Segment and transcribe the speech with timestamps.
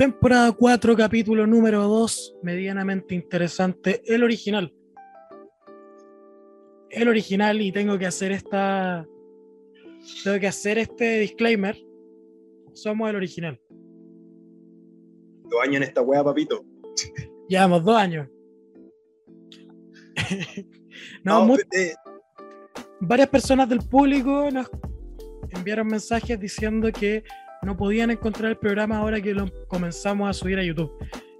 [0.00, 4.72] Temporada 4, capítulo número 2, medianamente interesante, el original.
[6.88, 9.06] El original y tengo que hacer esta...
[10.24, 11.76] Tengo que hacer este disclaimer.
[12.72, 13.60] Somos el original.
[15.42, 16.64] Dos años en esta wea, papito.
[17.46, 18.26] Llevamos dos años.
[21.24, 21.92] no, No, eh,
[23.00, 24.70] varias personas del público nos
[25.50, 27.22] enviaron mensajes diciendo que
[27.62, 30.92] no podían encontrar el programa ahora que lo comenzamos a subir a YouTube.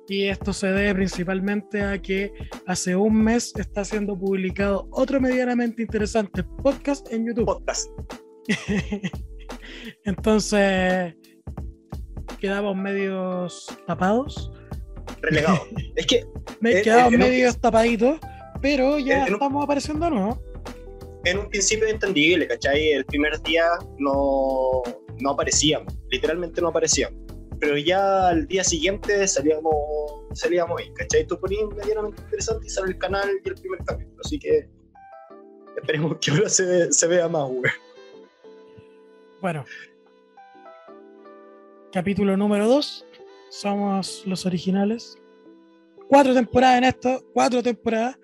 [0.09, 2.33] Y esto se debe principalmente a que
[2.67, 7.47] hace un mes está siendo publicado otro medianamente interesante podcast en YouTube.
[7.47, 7.89] podcast.
[10.05, 11.15] Entonces,
[12.41, 14.51] quedamos medios tapados.
[15.23, 15.61] Relegado.
[15.97, 16.25] es que
[16.61, 18.19] Me quedamos un- medios tapaditos,
[18.61, 20.43] pero ya en un- estamos apareciendo nuevo.
[21.25, 22.89] en un principio es entendible, ¿cachai?
[22.93, 23.65] El primer día
[23.99, 24.83] no,
[25.21, 27.19] no aparecíamos, literalmente no aparecíamos.
[27.59, 29.75] Pero ya al día siguiente salíamos,
[30.33, 31.27] salíamos ahí, ¿cachai?
[31.27, 34.17] Tú ponías medianamente interesante y sale el canal y el primer capítulo.
[34.25, 34.69] Así que
[35.77, 37.71] esperemos que ahora se, se vea más, güey.
[39.43, 39.65] Bueno.
[41.93, 43.07] Capítulo número 2.
[43.51, 45.19] Somos los originales.
[46.09, 47.25] Cuatro temporadas en esto.
[47.33, 48.19] Cuatro temporadas.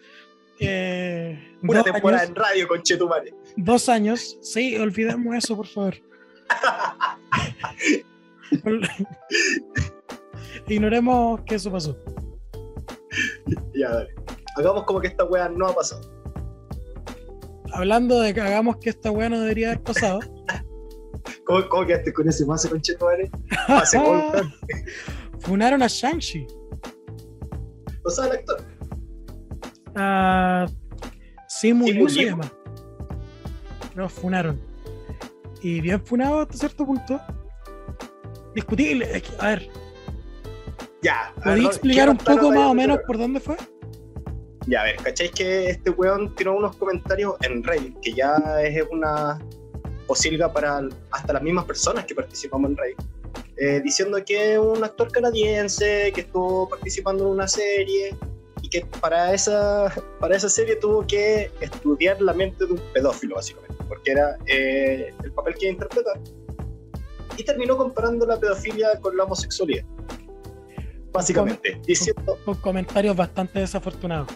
[0.60, 3.34] Eh, Una temporada años, en radio con Chetumare.
[3.56, 4.38] dos años.
[4.40, 5.94] Sí, olvidemos eso, por favor.
[10.68, 11.96] Ignoremos que eso pasó.
[13.74, 14.14] Ya, dale.
[14.56, 16.00] Hagamos como que esta weá no ha pasado.
[17.72, 20.20] Hablando de que hagamos que esta weá no debería haber pasado.
[21.44, 23.30] ¿Cómo, cómo quedaste con ese mazo con Chetumare?
[23.68, 24.52] Hace gol, weón.
[25.40, 26.46] Funaron a Shang-Chi.
[28.04, 28.64] O sea, el actor.
[29.94, 30.66] a
[31.48, 32.50] Simu Simu Liu se llama.
[34.08, 34.60] Funaron.
[35.66, 37.20] Y bien funado hasta cierto punto.
[38.54, 39.16] Discutible.
[39.16, 39.68] Es que, a ver,
[41.02, 41.34] Ya.
[41.42, 43.56] ¿podéis explicar un poco más o menos por dónde fue?
[44.68, 48.80] Ya, a ver, ¿cacháis que este weón tiró unos comentarios en Reddit, que ya es
[48.92, 49.40] una
[50.06, 53.02] posilga para hasta las mismas personas que participamos en Reddit,
[53.56, 58.14] eh, diciendo que es un actor canadiense que estuvo participando en una serie
[58.62, 63.34] y que para esa, para esa serie tuvo que estudiar la mente de un pedófilo,
[63.34, 66.20] básicamente, porque era eh, el papel que iba a interpretar.
[67.36, 69.84] Y terminó comparando la pedofilia con la homosexualidad.
[71.12, 74.28] Básicamente, diciendo, Con comentarios bastante desafortunados.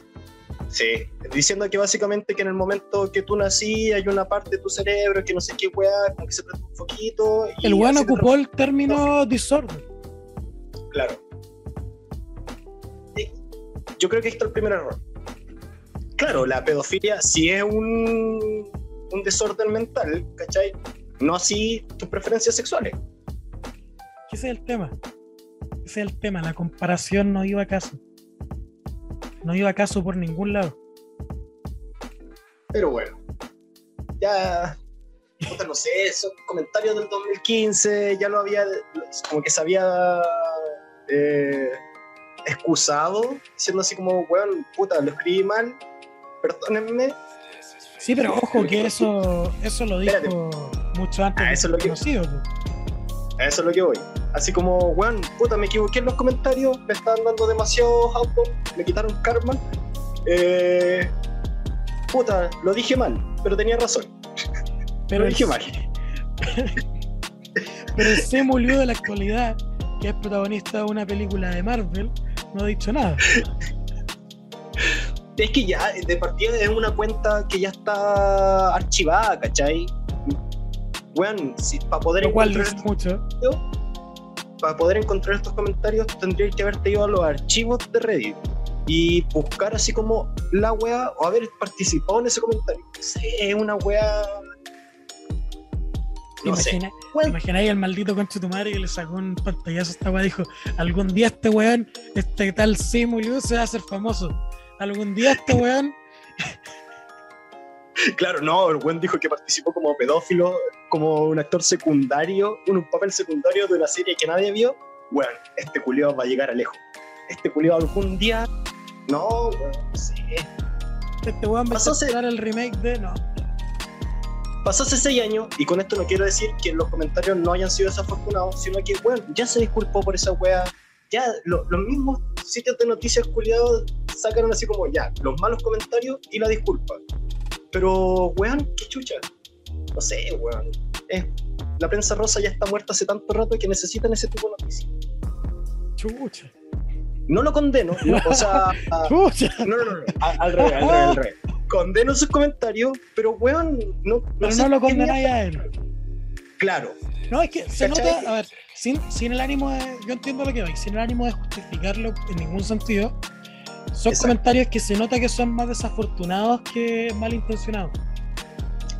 [0.69, 0.87] Sí,
[1.35, 4.69] diciendo que básicamente que en el momento que tú nací hay una parte de tu
[4.69, 7.47] cerebro que no sé qué weá, como que se prende un foquito.
[7.59, 9.69] y El weón ocupó el término disorder.
[9.69, 11.15] trans- Claro.
[13.17, 13.33] Sí,
[13.99, 14.97] Yo creo que ahí está el primer error.
[16.17, 18.71] Claro, la pedofilia sí es un,
[19.13, 20.73] un desorden mental, ¿cachai?
[21.21, 22.95] No así tus preferencias sexuales.
[24.33, 24.91] Ese es el tema.
[25.85, 26.41] Ese es el tema.
[26.41, 27.99] La comparación no iba a caso.
[29.45, 30.77] No iba a caso por ningún lado.
[32.73, 33.19] Pero bueno,
[34.21, 34.79] ya,
[35.41, 38.65] puta, no sé, esos comentarios del 2015 ya lo había,
[39.29, 40.23] como que se había
[41.09, 41.73] eh,
[42.47, 45.77] excusado, diciendo así como, weón, puta, lo escribí mal,
[46.43, 47.13] perdónenme.
[48.01, 50.37] Sí, pero ojo que eso, eso lo dijo Espérate.
[50.99, 52.23] mucho antes Ah, de eso es lo conocido.
[53.39, 53.99] A eso es lo que voy.
[54.33, 58.43] Así como, weón, puta, me equivoqué en los comentarios, me estaban dando demasiado auto,
[58.77, 59.55] me quitaron karma.
[60.27, 61.11] Eh,
[62.11, 64.05] puta, lo dije mal, pero tenía razón,
[65.09, 65.61] Pero lo dije mal.
[67.97, 69.57] pero el Semu Liu de la actualidad,
[70.01, 72.11] que es protagonista de una película de Marvel,
[72.55, 73.17] no ha dicho nada.
[75.41, 79.87] Es que ya, de partida es una cuenta que ya está archivada, ¿cachai?
[81.17, 83.29] Weón, si, para poder Lo cual encontrar dice mucho.
[84.61, 88.37] para poder encontrar estos comentarios tendrías que haberte ido a los archivos de Reddit
[88.87, 92.85] y buscar así como la wea o haber participado en ese comentario.
[92.95, 94.23] No sé, es una wea.
[96.45, 96.53] No.
[96.53, 96.91] Imagina,
[97.27, 100.23] imagináis al maldito concha de tu madre que le sacó un pantallazo a esta weá.
[100.23, 100.43] Dijo:
[100.77, 104.31] Algún día este weón, este tal Semu Liu se va a hacer famoso.
[104.81, 105.95] Algún día este weón.
[108.17, 110.57] Claro, no, el weón dijo que participó como pedófilo,
[110.89, 114.75] como un actor secundario, un papel secundario de una serie que nadie vio.
[115.11, 116.75] Weón, este culiao va a llegar a lejos.
[117.29, 118.47] Este culiao algún día.
[119.09, 120.15] No, weón, no sé.
[121.27, 122.99] Este weón va a hacer el remake de.
[123.01, 123.13] No.
[124.65, 127.71] Pasó hace seis años, y con esto no quiero decir que los comentarios no hayan
[127.71, 130.65] sido desafortunados, sino que, bueno, ya se disculpó por esa wea.
[131.11, 133.85] Ya, lo- los mismos sitios de noticias culiados
[134.17, 136.95] sacaron así como, ya, los malos comentarios y la disculpa.
[137.73, 139.15] Pero, weón, qué chucha.
[139.95, 140.71] No sé, weón.
[141.09, 141.27] Es-
[141.81, 144.91] la prensa rosa ya está muerta hace tanto rato que necesitan ese tipo de noticias.
[145.97, 146.51] Chucha.
[147.29, 148.71] No lo condeno, no, o sea,
[149.09, 149.53] Chucha.
[149.67, 151.35] no, no, no, no, a- al revés, al revés, al revés.
[151.69, 155.71] Condeno sus comentarios, pero weón, no, Pero sé no lo condenáis a él.
[156.59, 156.93] Claro,
[157.31, 158.47] No, es que se nota, a ver,
[158.81, 159.79] sin, sin el ánimo de.
[160.07, 163.11] Yo entiendo lo que vais, sin el ánimo de justificarlo en ningún sentido.
[163.93, 164.21] Son Exacto.
[164.23, 167.91] comentarios que se nota que son más desafortunados que malintencionados.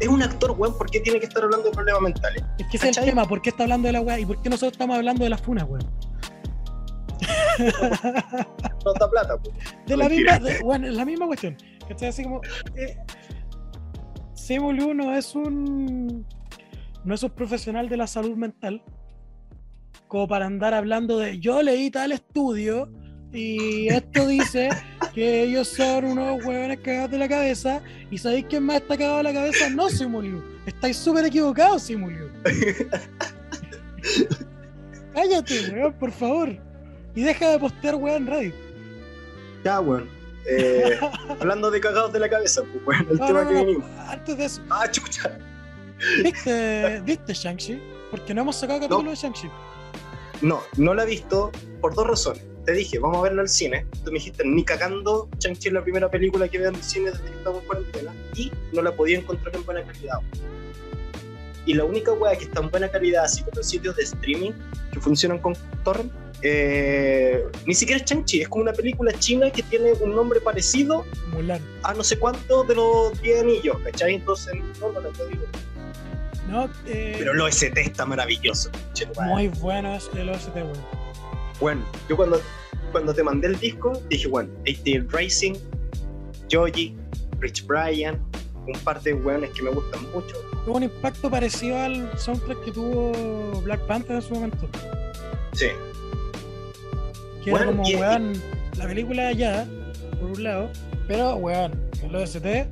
[0.01, 2.45] es un actor, weón, ¿por qué tiene que estar hablando de problemas mentales?
[2.59, 4.19] Es que ese es el tema, ¿por qué está hablando de la weá?
[4.19, 5.91] ¿Y por qué nosotros estamos hablando de las funas, weón?
[8.85, 9.55] No da plata, pues.
[9.87, 10.39] De la Mentira.
[10.39, 11.57] misma, de- bueno, es la misma cuestión.
[11.89, 12.09] ¿Cachai?
[12.09, 12.41] Así como.
[12.77, 12.97] Eh,
[14.95, 16.27] no es un.
[17.05, 18.83] No es un profesional de la salud mental.
[20.11, 21.39] Como para andar hablando de.
[21.39, 22.89] Yo leí tal estudio
[23.33, 24.69] y esto dice
[25.15, 27.81] que ellos son unos huevones cagados de la cabeza.
[28.11, 29.71] ¿Y sabéis quién más está cagado de la cabeza?
[29.71, 30.43] No, Simuliu.
[30.67, 32.29] Estáis súper equivocados, Simuliu.
[35.15, 36.57] Cállate, weón, por favor.
[37.15, 38.53] Y deja de postear weón en radio.
[39.65, 40.09] Ya, weón.
[40.51, 40.99] Eh,
[41.41, 43.85] hablando de cagados de la cabeza, pues, weón, el No, tema no, que no, venimos.
[44.09, 45.39] Antes de eso, Ah, chucha.
[46.25, 47.81] ¿viste, ¿viste Shang-Chi?
[48.11, 49.49] Porque no hemos sacado capítulo de Shang-Chi.
[50.43, 51.51] No, no la he visto
[51.81, 52.43] por dos razones.
[52.65, 53.87] Te dije, vamos a verla al cine.
[54.05, 57.11] Tú me dijiste, ni cagando, Shang-Chi es la primera película que veo en el cine
[57.11, 58.15] desde que estamos en cuarentena.
[58.35, 60.19] Y no la podía encontrar en buena calidad.
[61.67, 64.53] Y la única weá que está en buena calidad, así como en sitios de streaming
[64.93, 65.55] que funcionan con
[65.85, 70.41] torrent, eh, ni siquiera es Shang-Chi, es como una película china que tiene un nombre
[70.41, 71.61] parecido Mulan.
[71.83, 74.15] a no sé cuánto de los 10 anillos, ¿cachai?
[74.15, 75.39] Entonces, no, no la puedo ver.
[76.51, 78.71] No, eh, Pero el OST está maravilloso.
[79.27, 80.73] muy bueno es el OST, weón.
[81.61, 82.41] Bueno, yo cuando,
[82.93, 85.55] cuando te mandé el disco, dije, bueno, ATL Racing,
[86.51, 86.97] Joji,
[87.39, 88.19] Rich Brian,
[88.67, 90.37] un par de weones que me gustan mucho.
[90.65, 93.13] Tuvo un impacto parecido al soundtrack que tuvo
[93.63, 94.69] Black Panther en su momento.
[95.53, 95.67] Sí.
[97.45, 98.43] Que Bueno, era como, y- weón,
[98.77, 99.67] la película allá,
[100.21, 100.71] por un lado,
[101.07, 102.67] pero, weón, el OST,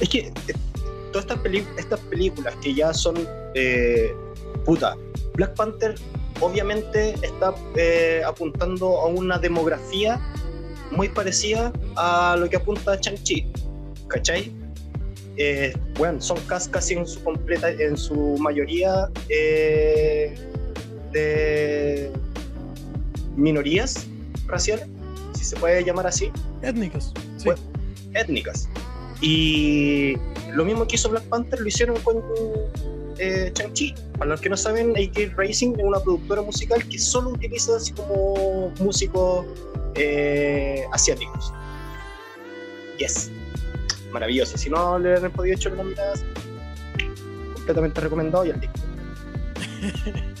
[0.00, 0.32] Es que
[1.12, 1.26] todas
[1.76, 3.16] estas, películas que ya son,
[3.54, 4.12] eh,
[4.64, 4.96] puta,
[5.34, 5.94] Black Panther
[6.40, 10.20] obviamente está eh, apuntando a una demografía
[10.90, 13.46] muy parecida a lo que apunta Shang-Chi,
[14.08, 14.52] ¿cachai?
[15.36, 20.34] Eh, bueno, son casi, casi en su completa, en su mayoría eh,
[21.12, 22.10] de
[23.36, 24.06] minorías
[24.46, 24.86] raciales,
[25.34, 26.30] si se puede llamar así
[26.62, 27.14] étnicos.
[27.38, 27.44] Sí.
[27.46, 27.62] Bueno.
[28.14, 28.68] étnicas.
[29.22, 30.16] Y
[30.54, 32.22] lo mismo que hizo Black Panther lo hicieron con
[33.18, 33.94] eh, Shang-Chi.
[34.18, 37.92] Para los que no saben, AT Racing es una productora musical que solo utiliza así
[37.92, 39.46] como músicos
[39.94, 41.52] eh, asiáticos.
[42.98, 43.30] Yes.
[44.12, 44.58] Maravilloso.
[44.58, 46.14] Si no le han podido echar una mirada,
[47.54, 48.78] completamente recomendado y al disco.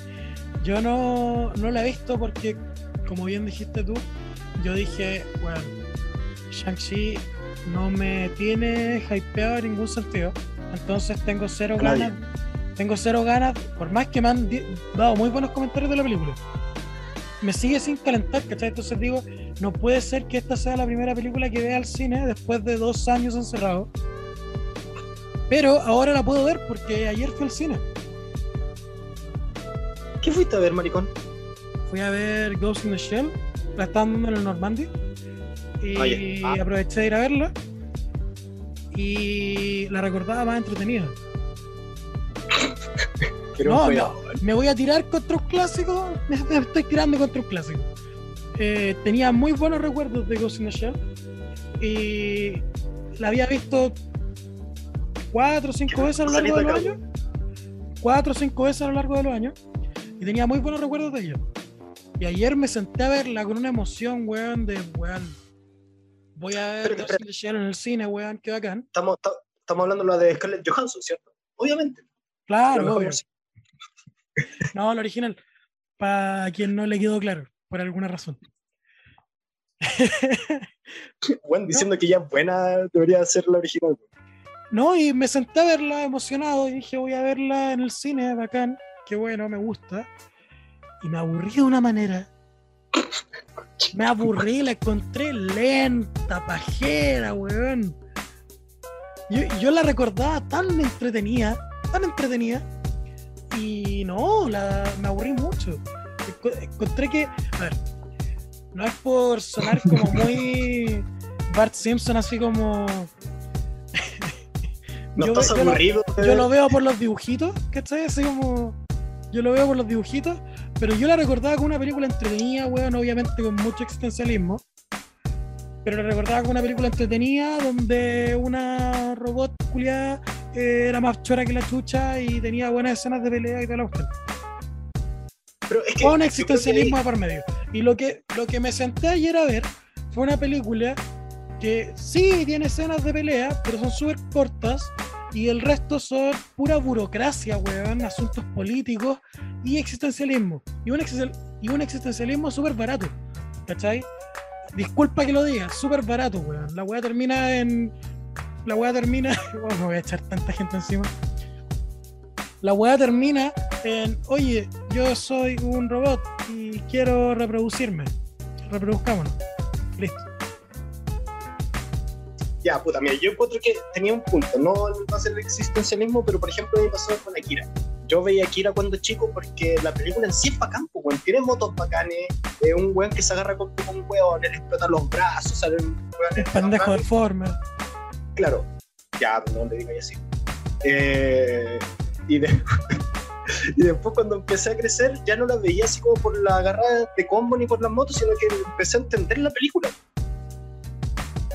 [0.64, 2.56] Yo no, no la he visto porque,
[3.08, 3.94] como bien dijiste tú,
[4.62, 5.58] yo dije, bueno,
[6.52, 7.18] Shang-Chi
[7.70, 10.32] no me tiene hypeado en ningún sentido.
[10.72, 12.04] Entonces tengo cero nadie.
[12.10, 12.28] ganas.
[12.76, 14.48] Tengo cero ganas, por más que me han
[14.96, 16.34] dado muy buenos comentarios de la película.
[17.42, 18.68] Me sigue sin calentar, ¿cachai?
[18.68, 19.22] Entonces digo,
[19.60, 22.78] no puede ser que esta sea la primera película que vea al cine después de
[22.78, 23.88] dos años encerrado.
[25.50, 27.78] Pero ahora la puedo ver porque ayer fui al cine.
[30.22, 31.08] ¿Qué fuiste a ver, maricón?
[31.90, 33.30] Fui a ver Ghost in the Shell,
[33.76, 34.88] la estaban dando en el Normandy.
[35.82, 36.54] Y Ah.
[36.58, 36.62] Ah.
[36.62, 37.52] aproveché de ir a verla.
[38.96, 41.06] Y la recordaba más entretenida.
[43.64, 46.10] No, no, me voy a tirar contra un clásico.
[46.28, 47.80] Me, me estoy tirando contra un clásico.
[48.58, 50.94] Eh, tenía muy buenos recuerdos de Ghost in the Shell.
[51.80, 52.62] Y
[53.20, 53.92] la había visto
[55.30, 56.96] cuatro o cinco veces a lo largo de los años.
[58.00, 59.54] Cuatro o cinco veces a lo largo de los años.
[60.20, 61.34] Y tenía muy buenos recuerdos de ella.
[62.20, 65.22] Y ayer me senté a verla con una emoción, weón, de weón.
[66.42, 68.80] Voy a ver in the Shell en el cine, weón, qué bacán.
[68.86, 69.30] Estamos, ta-
[69.60, 71.32] estamos hablando de la de Scarlett Johansson, ¿cierto?
[71.54, 72.02] Obviamente.
[72.46, 73.10] Claro, obvio.
[74.74, 75.36] No, la original.
[75.98, 78.38] Para quien no le quedó claro, por alguna razón.
[81.48, 83.96] Bueno, diciendo que ya es buena, debería ser la original.
[84.72, 88.34] No, y me senté a verla emocionado y dije, voy a verla en el cine,
[88.34, 90.06] bacán, qué bueno, me gusta.
[91.02, 92.28] Y me aburrí de una manera.
[93.94, 97.94] Me aburrí, la encontré lenta, pajera, weón.
[99.30, 101.56] Yo, yo la recordaba tan entretenida,
[101.90, 102.62] tan entretenida.
[103.58, 105.78] Y no, la, me aburrí mucho.
[106.26, 107.74] Enco- Encontré que, a ver,
[108.74, 111.04] no es por sonar como muy
[111.54, 112.86] Bart Simpson, así como
[115.16, 116.02] ¿No Yo- estás yo lo- aburrido?
[116.16, 118.06] yo lo veo por los dibujitos, ¿cachai?
[118.06, 118.74] Así como.
[119.32, 120.38] yo lo veo por los dibujitos,
[120.82, 124.60] pero yo la recordaba como una película entretenida, weón, obviamente con mucho existencialismo.
[125.84, 130.20] Pero la recordaba como una película entretenida donde una robot culiada
[130.56, 133.76] eh, era más chora que la chucha y tenía buenas escenas de pelea y toda
[133.76, 134.08] la cuestión.
[135.68, 136.02] Pero es que.
[136.02, 137.44] Con existencialismo creo por medio.
[137.72, 139.62] Y lo que, lo que me senté ayer a ver
[140.10, 140.96] fue una película
[141.60, 144.82] que sí tiene escenas de pelea, pero son súper cortas.
[145.34, 149.18] Y el resto son pura burocracia, weón, asuntos políticos
[149.64, 150.62] y existencialismo.
[150.84, 153.06] Y un, existen- y un existencialismo súper barato,
[153.66, 154.02] ¿cachai?
[154.76, 156.74] Disculpa que lo diga, súper barato, weón.
[156.76, 157.90] La weá termina en.
[158.66, 159.32] La weá termina.
[159.62, 161.04] Oh, me voy a echar tanta gente encima.
[162.60, 163.52] La weá termina
[163.84, 164.18] en.
[164.28, 166.20] Oye, yo soy un robot
[166.50, 168.04] y quiero reproducirme.
[168.70, 169.32] Reproduzcámonos.
[169.98, 170.31] Listo.
[172.64, 174.46] Ya, puta, mira, yo encuentro que tenía un punto.
[174.58, 174.72] No
[175.12, 177.66] va a ser el existencialismo, pero por ejemplo, me pasó con Akira.
[178.06, 181.20] Yo veía Akira cuando chico porque la película en sí es bacán, pues, weón.
[181.20, 182.26] Tiene motos bacanes,
[182.60, 185.84] eh, un weón que se agarra con, con un weón, le explotan los brazos, salen
[185.84, 187.00] Un weones pendejo bacanes.
[187.00, 187.50] deforme.
[188.34, 188.64] claro,
[189.20, 190.14] ya, no le digas así.
[190.84, 191.78] Eh,
[192.28, 192.38] y
[193.82, 197.26] después cuando empecé a crecer ya no la veía así como por la agarrada de
[197.26, 199.90] combo ni por las motos, sino que empecé a entender la película.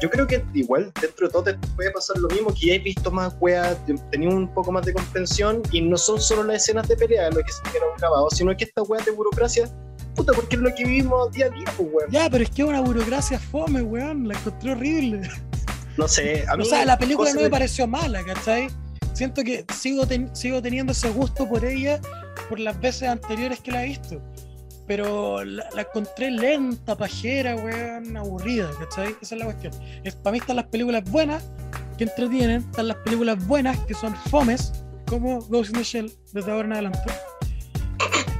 [0.02, 2.80] Yo creo que igual dentro de todo te puede pasar lo mismo, que ya he
[2.80, 3.78] visto más weas,
[4.12, 7.38] tenía un poco más de comprensión y no son solo las escenas de pelea lo
[7.44, 9.68] que se quedaron grabados, sino que estas weas de burocracia,
[10.16, 12.12] puta, porque es lo que vivimos día a día, pues weón.
[12.12, 14.28] Ya, pero es que es una burocracia fome, weón.
[14.28, 15.22] La encontré horrible.
[15.98, 18.68] No sé, a mí O sea, la película no me de- pareció mala, ¿cachai?
[19.14, 22.00] Siento que sigo, ten- sigo teniendo ese gusto por ella
[22.50, 24.22] por las veces anteriores que la he visto.
[24.88, 29.16] Pero la, la encontré lenta, pajera, weón, aburrida, ¿cachai?
[29.22, 29.74] Esa es la cuestión.
[30.04, 31.44] Es, para mí están las películas buenas
[31.98, 34.72] que entretienen, están las películas buenas que son fomes,
[35.08, 37.00] como Ghost in the Shell, desde ahora en adelante.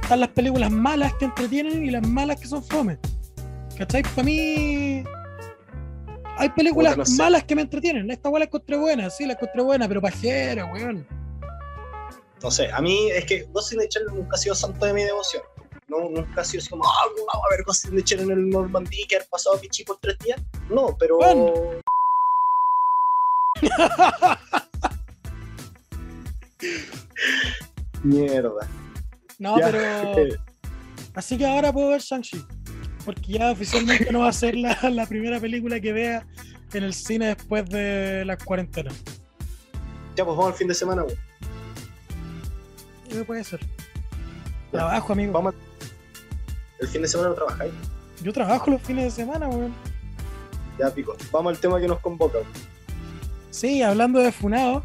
[0.02, 2.98] Están las películas malas que entretienen y las malas que son fomes.
[3.76, 4.02] ¿Cachai?
[4.02, 5.04] Para mí
[6.38, 7.22] hay películas Puta, no sé.
[7.22, 8.10] malas que me entretienen.
[8.10, 11.06] Esta weá la encontré buena, sí, la encontré buena, pero pajera, weón.
[12.42, 14.94] no sé, a mí es que Ghost in the Shell nunca ha sido santo de
[14.94, 15.42] mi devoción.
[15.88, 18.50] No, nunca ha sido así como, ah, vamos a ver in the Shell en el
[18.50, 20.40] Normandía que haber pasado pichi por tres días.
[20.68, 21.16] No, pero.
[21.16, 21.52] Bueno.
[28.02, 28.68] Mierda.
[29.38, 29.70] No, Ya.
[29.70, 30.34] pero.
[31.14, 32.44] Así que ahora puedo ver Shang-Chi.
[33.04, 36.24] Porque ya oficialmente no va a ser la, la primera película que vea
[36.74, 38.92] en el cine después de la cuarentena.
[40.14, 41.16] ya, pues vamos al fin de semana, güey.
[43.08, 43.58] ¿Qué puede ser?
[44.70, 45.32] Trabajo, amigo.
[45.32, 45.54] Vamos.
[46.78, 47.72] El fin de semana no trabajáis.
[48.22, 49.74] Yo trabajo los fines de semana, weón.
[50.78, 51.16] Ya, pico.
[51.32, 52.38] Vamos al tema que nos convoca.
[53.50, 54.84] Sí, hablando de Funado.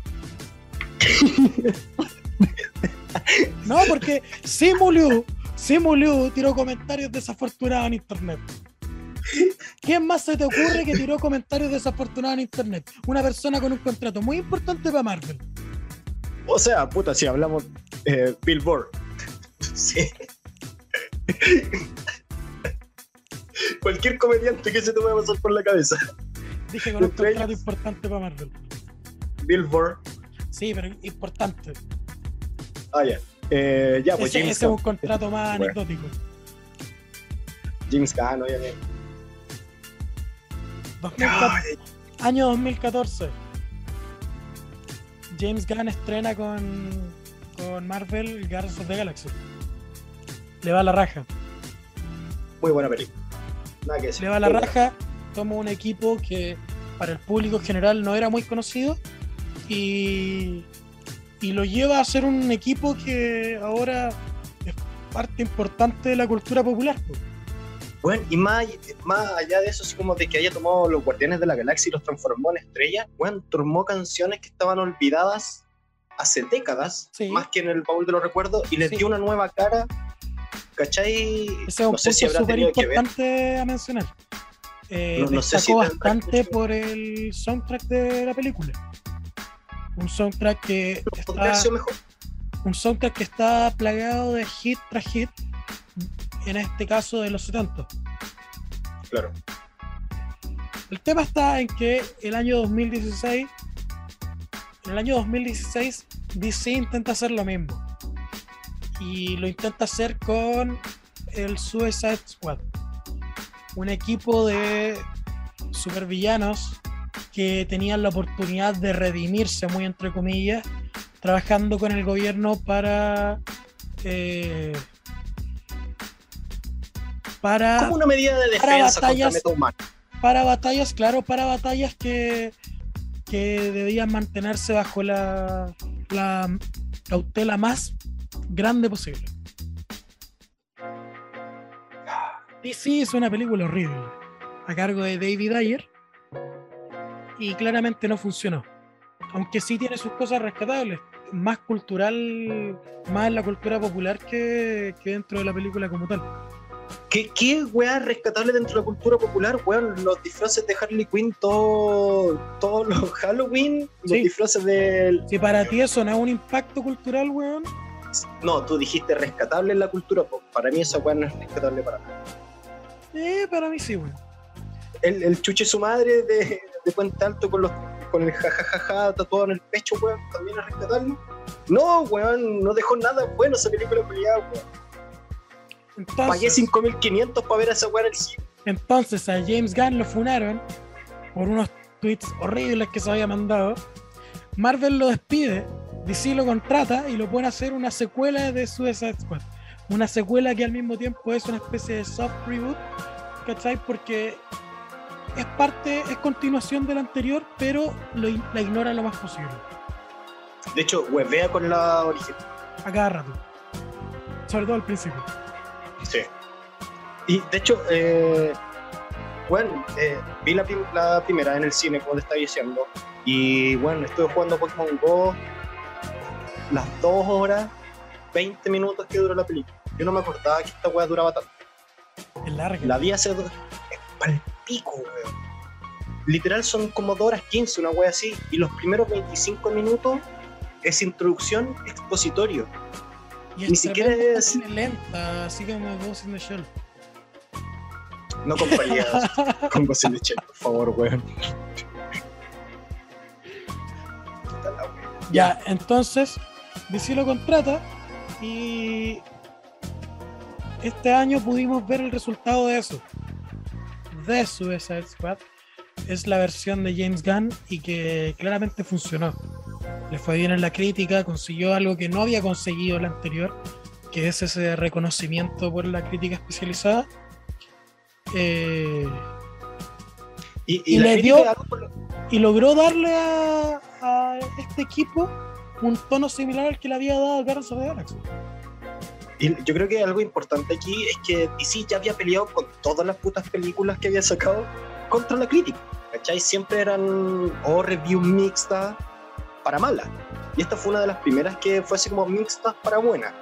[3.65, 5.23] no, porque Simuliu,
[5.55, 8.39] Simuliu tiró comentarios desafortunados en internet.
[9.81, 12.89] ¿Quién más se te ocurre que tiró comentarios desafortunados en internet?
[13.07, 15.37] Una persona con un contrato muy importante para Marvel.
[16.47, 17.65] O sea, puta, si hablamos
[18.05, 18.87] eh, Billboard.
[19.73, 20.09] sí.
[23.81, 25.95] Cualquier comediante que se te vaya a pasar por la cabeza.
[26.71, 28.49] Dije con un contrato importante para Marvel.
[29.45, 29.97] Billboard.
[30.49, 31.73] Sí, pero importante.
[32.93, 33.19] Ah, ya.
[33.49, 35.73] Eh, ya, pues ese, James ese es un contrato más Bueno.
[35.73, 36.07] anecdótico.
[37.91, 38.75] James Gunn, obviamente.
[41.01, 41.77] 2014,
[42.21, 43.29] año 2014.
[45.39, 46.91] James Gunn estrena con,
[47.57, 49.29] con Marvel Guardians of the Galaxy.
[50.63, 51.25] Le va la raja.
[52.61, 53.17] Muy buena película.
[53.85, 54.23] Nada que decir.
[54.23, 54.67] Le va la Muy buena.
[54.67, 54.93] raja.
[55.33, 56.57] Toma un equipo que
[56.97, 58.97] para el público general no era muy conocido
[59.67, 60.63] y,
[61.41, 64.09] y lo lleva a ser un equipo que ahora
[64.65, 64.75] es
[65.11, 66.95] parte importante de la cultura popular.
[67.07, 67.13] po.
[68.03, 68.65] Bueno, y más,
[69.05, 71.89] más allá de eso, así como de que haya tomado los Guardianes de la Galaxia
[71.89, 75.63] y los transformó en estrellas, bueno, tomó canciones que estaban olvidadas
[76.17, 77.29] hace décadas, Sí.
[77.29, 78.97] más que en el baúl de los recuerdos, y les Sí.
[78.97, 79.87] dio una nueva cara,
[80.75, 81.47] ¿cachai?
[81.67, 84.05] Ese es un no punto súper importante a mencionar.
[84.89, 88.71] Eh, No- no sé destacó si bastante por el soundtrack de la película.
[89.95, 91.93] Un soundtrack que está, mejor.
[92.65, 95.29] un soundtrack que está plagado de hit tras hit,
[96.45, 97.87] en este caso de los 70.
[99.09, 99.31] Claro.
[100.89, 103.47] El tema está en que el año 2016,
[104.85, 107.83] en el año 2016, DC intenta hacer lo mismo.
[109.03, 110.79] Y lo intenta hacer con
[111.33, 112.59] el Suicide Squad.
[113.75, 114.97] Un equipo de
[115.71, 116.79] supervillanos
[117.31, 120.63] que tenían la oportunidad de redimirse, muy entre comillas,
[121.19, 123.39] trabajando con el gobierno para
[124.03, 124.73] eh,
[127.41, 129.77] para, Como una medida de para defensa contra batallas- metahumano.
[130.21, 132.53] para batallas, claro, para batallas que,
[133.25, 135.73] que debían mantenerse bajo la,
[136.09, 136.57] la
[137.09, 137.93] cautela más
[138.49, 139.23] grande posible.
[142.63, 143.95] DC hizo una película horrible
[144.67, 145.89] a cargo de David Ayer
[147.37, 148.63] y claramente no funcionó.
[149.33, 150.99] Aunque sí tiene sus cosas rescatables,
[151.31, 152.79] más cultural,
[153.11, 156.21] más en la cultura popular que, que dentro de la película como tal.
[157.09, 159.95] ¿Qué, qué weá rescatable dentro de la cultura popular, weón?
[160.03, 165.23] Los disfraces de Harley Quinn, todo- todos los Halloween, los disfraces del.
[165.27, 167.63] Si para ti eso no es un impacto cultural, weón,
[168.41, 170.41] No, tú dijiste rescatable en la cultura pop.
[170.53, 172.23] Para mí esa weá no es rescatable para nada.
[173.13, 174.13] eh, para mí sí, weón.
[175.01, 177.71] El, el chuche su madre de, de Puente Alto con los
[178.11, 181.15] con el jajajaja tatuado en el pecho, weón, también es rescatable.
[181.67, 186.05] No, weón, no dejó nada bueno esa película peleada, weón.
[186.15, 188.43] Pagué Entonces, 5.500 para ver a esa weá en el cine.
[188.65, 190.61] entonces a James Gunn lo funaron
[191.33, 191.69] por unos
[192.01, 193.75] tweets horribles que se había mandado.
[194.57, 195.65] Marvel lo despide,
[196.05, 199.41] DC lo contrata y lo pone a hacer una secuela de Suicide Squad.
[199.89, 202.77] Una secuela que al mismo tiempo es una especie de soft reboot,
[203.45, 203.77] ¿cachai?
[203.77, 204.37] Porque
[205.37, 209.49] es parte, es continuación del anterior, pero lo, la ignora lo más posible.
[210.75, 212.39] De hecho, huevea con la original.
[212.85, 213.31] A cada rato.
[214.47, 215.23] Sobre todo al principio.
[216.03, 216.19] Sí.
[217.27, 218.51] Y de hecho, eh,
[219.49, 222.87] bueno, eh, vi la, la primera en el cine, como te estaba diciendo.
[223.25, 225.33] Y bueno, estuve jugando Pokémon Go
[226.73, 227.67] las dos horas,
[228.33, 229.75] 20 minutos que duró la película.
[229.97, 231.49] Yo no me acordaba que esta weá duraba tanto.
[232.45, 232.85] Es larga.
[232.85, 233.45] La vi hace dos.
[233.91, 235.43] Es pa'l pico, weón.
[236.25, 238.33] Literal son como 2 horas 15, una wea así.
[238.51, 240.19] Y los primeros 25 minutos
[240.81, 242.67] es introducción expositorio.
[243.57, 246.65] Y ni siquiera es- lenta, así como Ghost in the Shell.
[248.45, 249.07] No comparías
[249.71, 251.23] con Ghost in the Shell, por favor, weón.
[255.31, 256.39] Ya, entonces,
[256.93, 257.81] DC lo contrata
[258.41, 259.19] y
[260.81, 263.01] este año pudimos ver el resultado de eso.
[264.25, 265.37] De Suicide Squad.
[266.07, 269.33] Es la versión de James Gunn y que claramente funcionó.
[270.11, 273.55] Le fue bien en la crítica, consiguió algo que no había conseguido el anterior,
[274.11, 277.05] que es ese reconocimiento por la crítica especializada.
[278.35, 279.07] Eh,
[280.65, 281.91] Y, Y la le dio- lo-
[282.31, 285.29] y logró darle a, a este equipo
[285.87, 288.15] un tono similar al que le había dado Guardians of the Galaxy.
[289.39, 293.05] Y yo creo que algo importante aquí es que DC ya había peleado con todas
[293.05, 294.65] las putas películas que había sacado
[295.09, 295.77] contra la crítica.
[296.11, 296.39] ¿Cachai?
[296.39, 298.95] Siempre eran o review mixta
[299.63, 300.03] para mala.
[300.55, 303.33] Y esta fue una de las primeras que fue así como mixta para buena.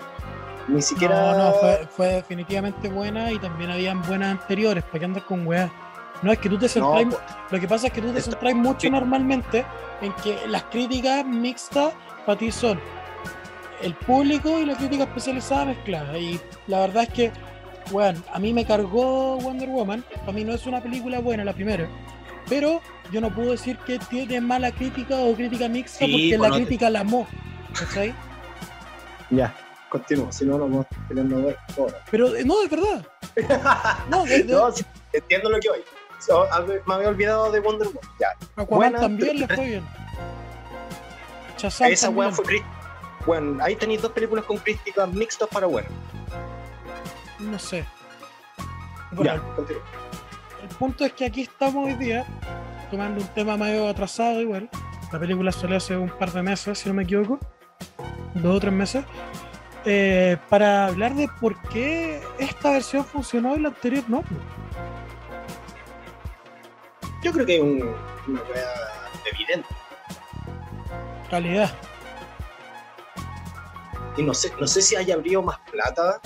[0.67, 1.33] Ni siquiera.
[1.33, 4.83] No, no, fue, fue definitivamente buena y también habían buenas anteriores.
[4.85, 5.71] ¿Para qué andas con weas?
[6.21, 7.07] No, es que tú te No, centráis.
[7.07, 8.89] po- lo que pasa es que tú te centráis mucho sí.
[8.89, 9.65] normalmente
[10.01, 11.93] en que las críticas mixtas
[12.25, 12.79] para ti son
[13.81, 16.17] el público y la crítica especializada mezclada.
[16.17, 17.31] Y la verdad es que,
[17.91, 20.03] bueno, a mí me cargó Wonder Woman.
[20.19, 21.89] Para mí no es una película buena la primera.
[22.47, 22.81] Pero
[23.11, 26.47] yo no puedo decir que tiene mala crítica o crítica mixta Sí, porque pues la
[26.49, 27.27] no te- crítica la amó.
[27.77, 28.13] ¿Cachai?
[29.31, 29.55] Ya,
[29.89, 31.97] continúo, si no, no vamos a ahora.
[32.11, 33.05] Pero eh, no, es verdad.
[34.09, 34.69] No, de- de- No,
[35.13, 35.79] entiendo lo que voy.
[36.25, 36.47] So,
[36.85, 38.09] me había olvidado de Wonder Woman.
[38.19, 39.85] Ya, Aquaman también le fue bien.
[41.57, 42.69] Shazam esa weá fue crítica.
[43.25, 45.87] Bueno, ahí tenéis dos películas con críticas mixtas para buena.
[47.39, 47.85] No sé.
[49.11, 49.81] Bueno, Ya, continúo.
[50.63, 52.25] el punto es que aquí estamos hoy día
[52.89, 54.69] tomando un tema medio atrasado igual.
[55.11, 57.39] La película salió hace un par de meses, si no me equivoco.
[58.35, 59.03] Dos o tres meses.
[59.85, 64.23] eh, para hablar de por qué esta versión funcionó y la anterior no.
[67.21, 67.95] Yo creo que hay un,
[68.27, 68.99] una weá
[69.31, 69.67] evidente.
[71.29, 71.71] Calidad.
[74.17, 76.19] Y no sé, no sé si haya habido más plata,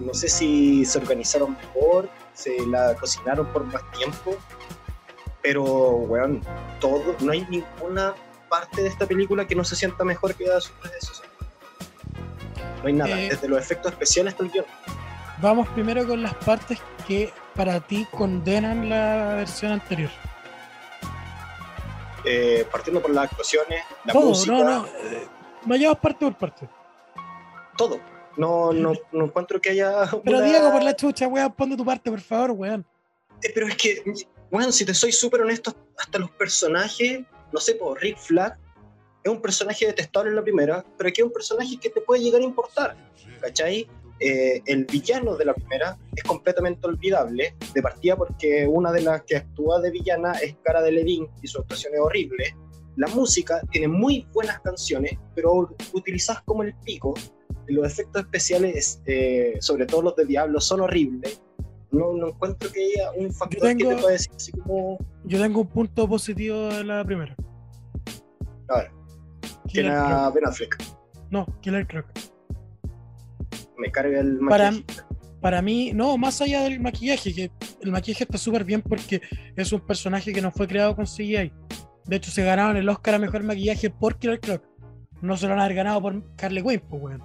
[0.00, 4.36] no sé si se organizaron mejor, se la cocinaron por más tiempo,
[5.42, 6.42] pero, weón,
[6.80, 8.14] todo, no hay ninguna
[8.48, 11.30] parte de esta película que no se sienta mejor que a sus predecesores.
[12.82, 14.66] No hay nada, Eh, desde los efectos especiales hasta el guion.
[15.40, 20.10] Vamos primero con las partes que para ti condenan la versión anterior.
[22.24, 24.86] Eh, partiendo por las actuaciones, la Todo, música, no, no.
[24.86, 26.68] eh, parte por parte.
[27.76, 28.00] todo.
[28.36, 30.02] No, no, no encuentro que haya.
[30.24, 32.86] Pero una- Diego, por la chucha, weón, pon de tu parte, por favor, weón.
[33.42, 34.02] Eh, pero es que,
[34.50, 37.20] bueno, si te soy súper honesto, hasta los personajes,
[37.52, 38.58] no sé, por Rick Flag, es
[39.24, 42.22] es un personaje detestable en la primera, pero aquí es un personaje que te puede
[42.22, 42.96] llegar a importar,
[43.40, 43.88] ¿cachai?
[44.20, 49.22] Eh, el villano de la primera es completamente olvidable, de partida porque una de las
[49.22, 52.56] que actúa de villana es Cara de Levin y su actuación es horrible.
[52.96, 57.14] La música tiene muy buenas canciones, pero utilizas como el pico.
[57.68, 61.40] Los efectos especiales, eh, sobre todo los de Diablo, son horribles.
[61.92, 64.98] No, no encuentro que haya un factor que te pueda decir así como.
[65.24, 67.36] Yo tengo un punto positivo de la primera.
[68.68, 68.90] A ver.
[69.70, 70.76] ¿Quién era Ben Affleck?
[71.30, 72.06] No, Killer Croc
[73.78, 74.84] me carga el maquillaje.
[75.40, 79.22] Para, mí, no, más allá del maquillaje, que el maquillaje está súper bien porque
[79.54, 81.52] es un personaje que no fue creado con CGI.
[82.06, 84.62] De hecho, se ganaron el Oscar a mejor maquillaje por Killer Croc.
[85.20, 87.22] No se lo han ganado por Carly Quinn, pues, weón.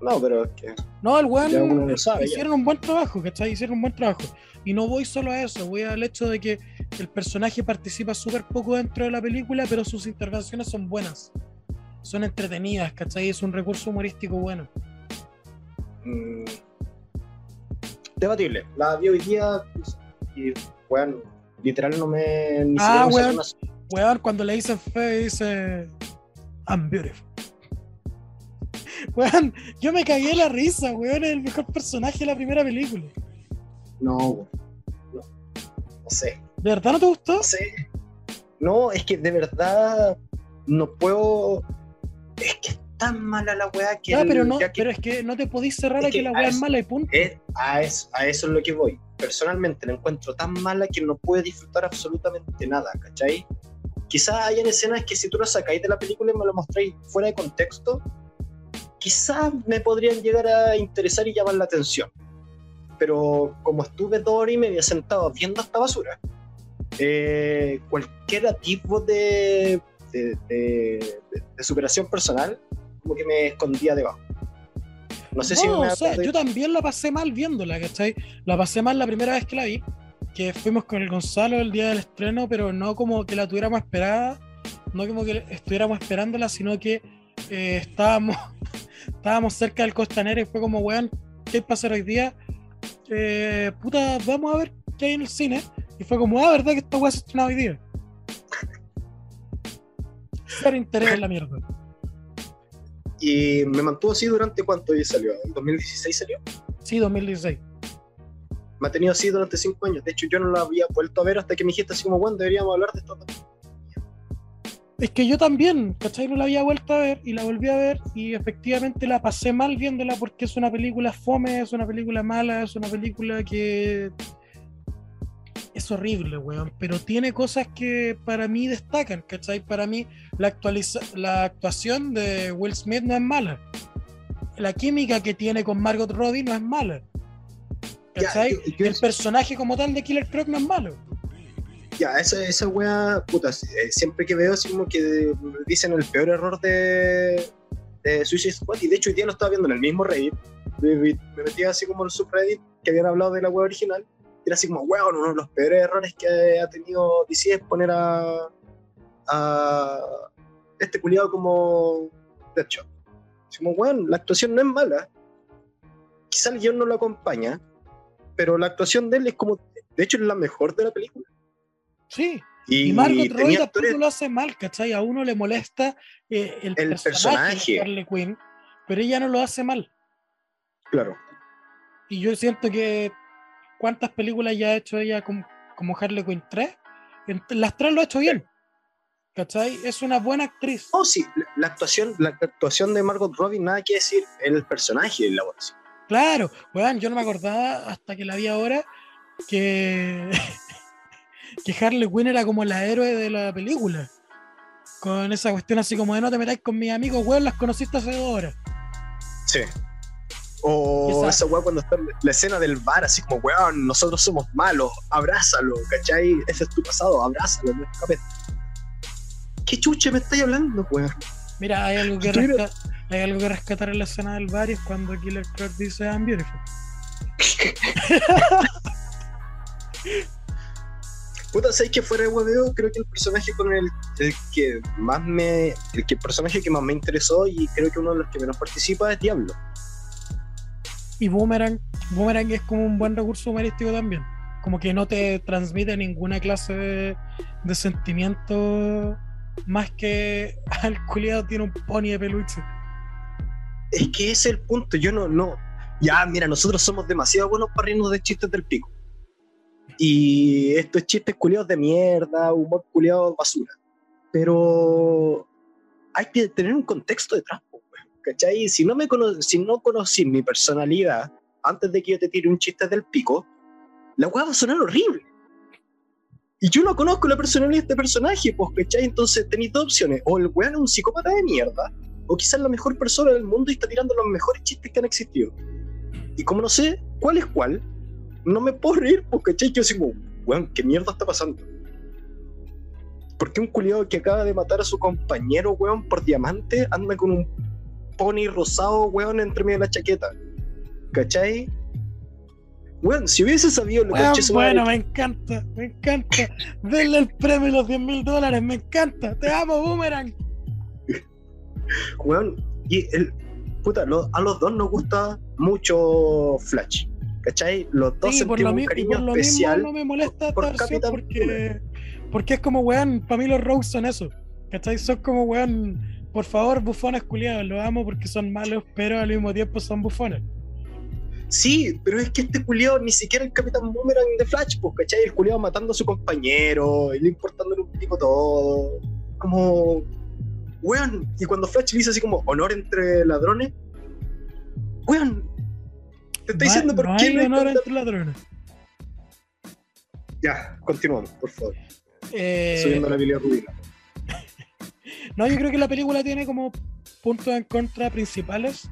[0.00, 0.74] No, pero es que.
[1.02, 1.90] No, el weón
[2.22, 3.52] hicieron un buen trabajo, ¿cachai?
[3.52, 4.22] Hicieron un buen trabajo.
[4.64, 6.58] Y no voy solo a eso, voy al hecho de que
[6.98, 11.30] el personaje participa súper poco dentro de la película, pero sus intervenciones son buenas.
[12.02, 13.28] Son entretenidas, ¿cachai?
[13.28, 14.68] Es un recurso humorístico bueno.
[16.06, 16.44] Mm,
[18.16, 18.64] debatible.
[18.76, 19.62] La vi hoy día
[20.36, 20.52] y,
[20.88, 21.16] bueno,
[21.62, 22.64] literal no me.
[22.64, 23.38] Ni ah, weón,
[23.90, 25.90] weón, cuando le dice fe, dice.
[26.68, 27.24] I'm beautiful.
[29.14, 33.04] Weón, yo me cagué la risa, weón, es el mejor personaje de la primera película.
[34.00, 34.48] No, weón.
[35.12, 35.20] No,
[36.02, 36.40] no sé.
[36.56, 37.36] ¿De verdad no te gustó?
[37.36, 37.88] No sé.
[38.58, 40.16] No, es que de verdad
[40.66, 41.62] no puedo.
[42.36, 44.14] Es que tan mala la weá que.
[44.14, 46.58] Ah, pero, no, pero es que no te podís cerrar a que, la weá es
[46.58, 47.10] mala y punto.
[47.54, 48.98] a, eso, a eso es lo que voy.
[49.16, 53.46] Personalmente la encuentro tan mala que no puedo disfrutar absolutamente nada, ¿cachai?
[54.08, 56.94] Quizás hayan escenas que si tú lo sacáis de la película y me lo mostráis
[57.08, 58.00] fuera de contexto,
[58.98, 62.10] quizás me podrían llegar a interesar y llamar la atención.
[62.98, 66.18] Pero como estuve dos horas y media sentado viendo esta basura,
[66.98, 69.80] eh, cualquier tipo de,
[70.12, 71.20] de,
[71.60, 72.58] superación personal
[73.06, 74.18] como que me escondía debajo.
[75.30, 78.14] No sé si me Yo también la pasé mal viéndola, ¿cachai?
[78.46, 79.82] La pasé mal la primera vez que la vi,
[80.34, 83.78] que fuimos con el Gonzalo el día del estreno, pero no como que la tuviéramos
[83.78, 84.40] esperada,
[84.92, 87.02] no como que estuviéramos esperándola, sino que
[87.50, 88.36] eh, estábamos,
[89.06, 91.10] estábamos cerca del costanero y fue como, weón,
[91.44, 92.34] ¿qué pasa hoy día?
[93.08, 95.62] Eh, puta, vamos a ver qué hay en el cine.
[95.98, 97.80] Y fue como, ah, ¿verdad que esta weá se estrenado hoy día?
[100.46, 101.75] Ser interés en la mierda.
[103.20, 105.32] Y me mantuvo así durante cuánto ya salió.
[105.44, 106.38] ¿En 2016 salió?
[106.82, 107.58] Sí, 2016.
[108.78, 110.04] Me ha tenido así durante cinco años.
[110.04, 112.18] De hecho, yo no la había vuelto a ver hasta que me dijiste así como,
[112.18, 113.18] bueno, deberíamos hablar de esto.
[114.98, 116.26] Es que yo también, ¿cachai?
[116.26, 119.52] No la había vuelto a ver y la volví a ver y efectivamente la pasé
[119.52, 124.10] mal viéndola porque es una película fome, es una película mala, es una película que
[125.76, 129.60] es horrible, weón, pero tiene cosas que para mí destacan, ¿cachai?
[129.60, 130.06] Para mí
[130.38, 133.60] la, actualiza la actuación de Will Smith no es mala.
[134.56, 137.02] La química que tiene con Margot Robbie no es mala.
[138.14, 138.58] ¿Cachai?
[138.78, 140.96] el personaje como tal de Killer Croc no es malo.
[141.98, 145.34] Ya, esa, esa wea, puta, eh, siempre que veo así como que
[145.66, 147.50] dicen el peor error de,
[148.02, 150.32] de Suicide Squad, y de hecho hoy día lo estaba viendo en el mismo Reddit,
[150.80, 154.04] me, me metí así como en el subreddit que habían hablado de la wea original,
[154.46, 157.90] era así como, weón, uno de los peores errores que ha tenido DC es poner
[157.90, 158.48] a,
[159.28, 160.00] a
[160.78, 162.10] este culiado como
[162.54, 162.86] Deadshot.
[163.48, 165.08] Así como, weón, la actuación no es mala.
[166.28, 167.60] Quizá el guion no lo acompaña,
[168.36, 169.58] pero la actuación de él es como,
[169.96, 171.26] de hecho, es la mejor de la película.
[172.08, 172.40] Sí.
[172.68, 174.92] Y, Margot Robbie tampoco lo hace mal, ¿cachai?
[174.92, 175.96] A uno le molesta
[176.30, 178.38] eh, el, personaje, de Harley Quinn,
[178.86, 179.90] pero ella no lo hace mal.
[180.90, 181.16] Claro.
[182.08, 183.12] Y yo siento que
[183.78, 186.42] ¿Cuántas películas ya ha hecho ella como, Harley Quinn?
[186.50, 186.76] ¿Tres?
[187.50, 188.46] las tres lo ha hecho bien.
[189.34, 189.78] ¿Cachai?
[189.84, 190.88] Es una buena actriz.
[190.92, 195.36] Oh, sí, la, actuación, la actuación de Margot Robbie, nada que decir, el personaje en
[195.36, 195.76] la voz.
[196.08, 198.84] Claro, bueno, yo no me acordaba hasta que la vi ahora
[199.48, 200.30] que,
[201.64, 204.10] que Harley Quinn era como la héroe de la película.
[205.00, 207.98] Con esa cuestión así como de no te metáis con mis amigos, weón, las conociste
[207.98, 208.54] hace dos horas.
[209.46, 209.60] Sí.
[210.68, 214.46] O esa weá cuando está en la escena del bar, así como, weón, nosotros somos
[214.52, 216.36] malos, abrázalo, ¿cachai?
[216.48, 218.18] Ese es tu pasado, abrázalo, no escapes.
[219.64, 221.14] ¿Qué chuche me estáis hablando, weón?
[221.60, 222.30] Mira, hay algo, que
[223.10, 226.04] hay algo que rescatar en la escena del bar y es cuando Killer Croc dice
[226.04, 226.58] I'm beautiful.
[231.52, 232.74] Puta, ¿sabes que fuera de hueveo?
[232.74, 235.74] Creo que el personaje con el, el, que más me.
[235.92, 238.56] El que personaje que más me interesó y creo que uno de los que menos
[238.56, 239.54] participa es Diablo.
[241.18, 241.80] Y Boomerang,
[242.12, 244.22] Boomerang es como un buen recurso humorístico también.
[244.62, 247.16] Como que no te transmite ninguna clase
[247.64, 249.16] de, sentimiento
[249.66, 252.62] más que al culiado tiene un pony de peluche.
[253.92, 254.96] Es que ese es el punto.
[254.96, 255.56] Yo no, no.
[256.00, 258.90] Ya, mira, nosotros somos demasiado buenos para reírnos de chistes del pico.
[259.98, 263.72] Y estos chistes culiados de mierda, humor culiado basura.
[264.30, 265.46] Pero
[266.12, 267.62] hay que tener un contexto detrás,
[268.26, 268.68] ¿cachai?
[268.68, 272.48] Si no, me cono si no conocí mi personalidad antes de que yo te tire
[272.48, 273.46] un chiste del pico,
[274.16, 275.22] la weá va a sonar horrible.
[276.60, 279.04] Y yo no conozco la personalidad de este personaje, pues, ¿cachai?
[279.04, 280.22] Entonces tenéis dos opciones.
[280.24, 281.92] O el weón es un psicópata de mierda,
[282.26, 285.04] o quizás la mejor persona del mundo y está tirando los mejores chistes que han
[285.04, 285.52] existido.
[286.36, 287.80] Y como no sé cuál es cuál,
[288.44, 289.70] no me puedo reír, pues, ¿cachai?
[289.70, 290.12] Yo como,
[290.46, 291.62] weón, ¿qué mierda está pasando?
[293.38, 297.16] ¿Por qué un culiado que acaba de matar a su compañero, weón, por diamante, anda
[297.16, 297.75] con un
[298.16, 300.28] pony rosado, weón, entre medio de la chaqueta?
[301.12, 301.68] ¿Cachai?
[303.02, 306.36] Weón, si hubiese sabido lo que Weón, madre- bueno, me encanta, me encanta.
[306.82, 309.34] Denle el premio y los 10 mil dólares, me encanta.
[309.38, 310.34] Te amo, Boomerang.
[312.24, 312.56] Weón,
[312.88, 313.32] y el.
[313.82, 317.06] Puta, lo- a los dos nos gusta mucho Flash.
[317.42, 317.88] ¿Cachai?
[317.92, 319.82] Los dos Sí, por sentimos lo, un mi- y cariño por lo mismo especial.
[319.82, 321.80] no me molesta por Capitán porque,
[322.32, 324.28] porque es como, weón, para mí los Rogues son eso.
[324.72, 324.98] ¿Cachai?
[324.98, 326.00] Son como, weón,
[326.36, 330.42] por favor, bufones culiados, los amo porque son malos, pero al mismo tiempo son bufones.
[331.48, 335.20] Sí, pero es que este culiado ni siquiera el Capitán Boomerang de Flash, pues, ¿cachai?
[335.24, 339.00] El culiado matando a su compañero, y le importándole un pico todo.
[339.38, 340.02] Como.
[340.82, 343.72] Weón, y cuando Flash le dice así como honor entre ladrones,
[345.06, 345.48] weón,
[346.44, 348.36] te estoy No diciendo por no qué hay no hay honor entre ladrones.
[350.42, 351.74] Ya, continuamos, por favor.
[352.30, 353.72] Eh, Subiendo la bilirrubina.
[355.36, 356.72] No, yo creo que la película tiene como
[357.22, 358.88] puntos en contra principales.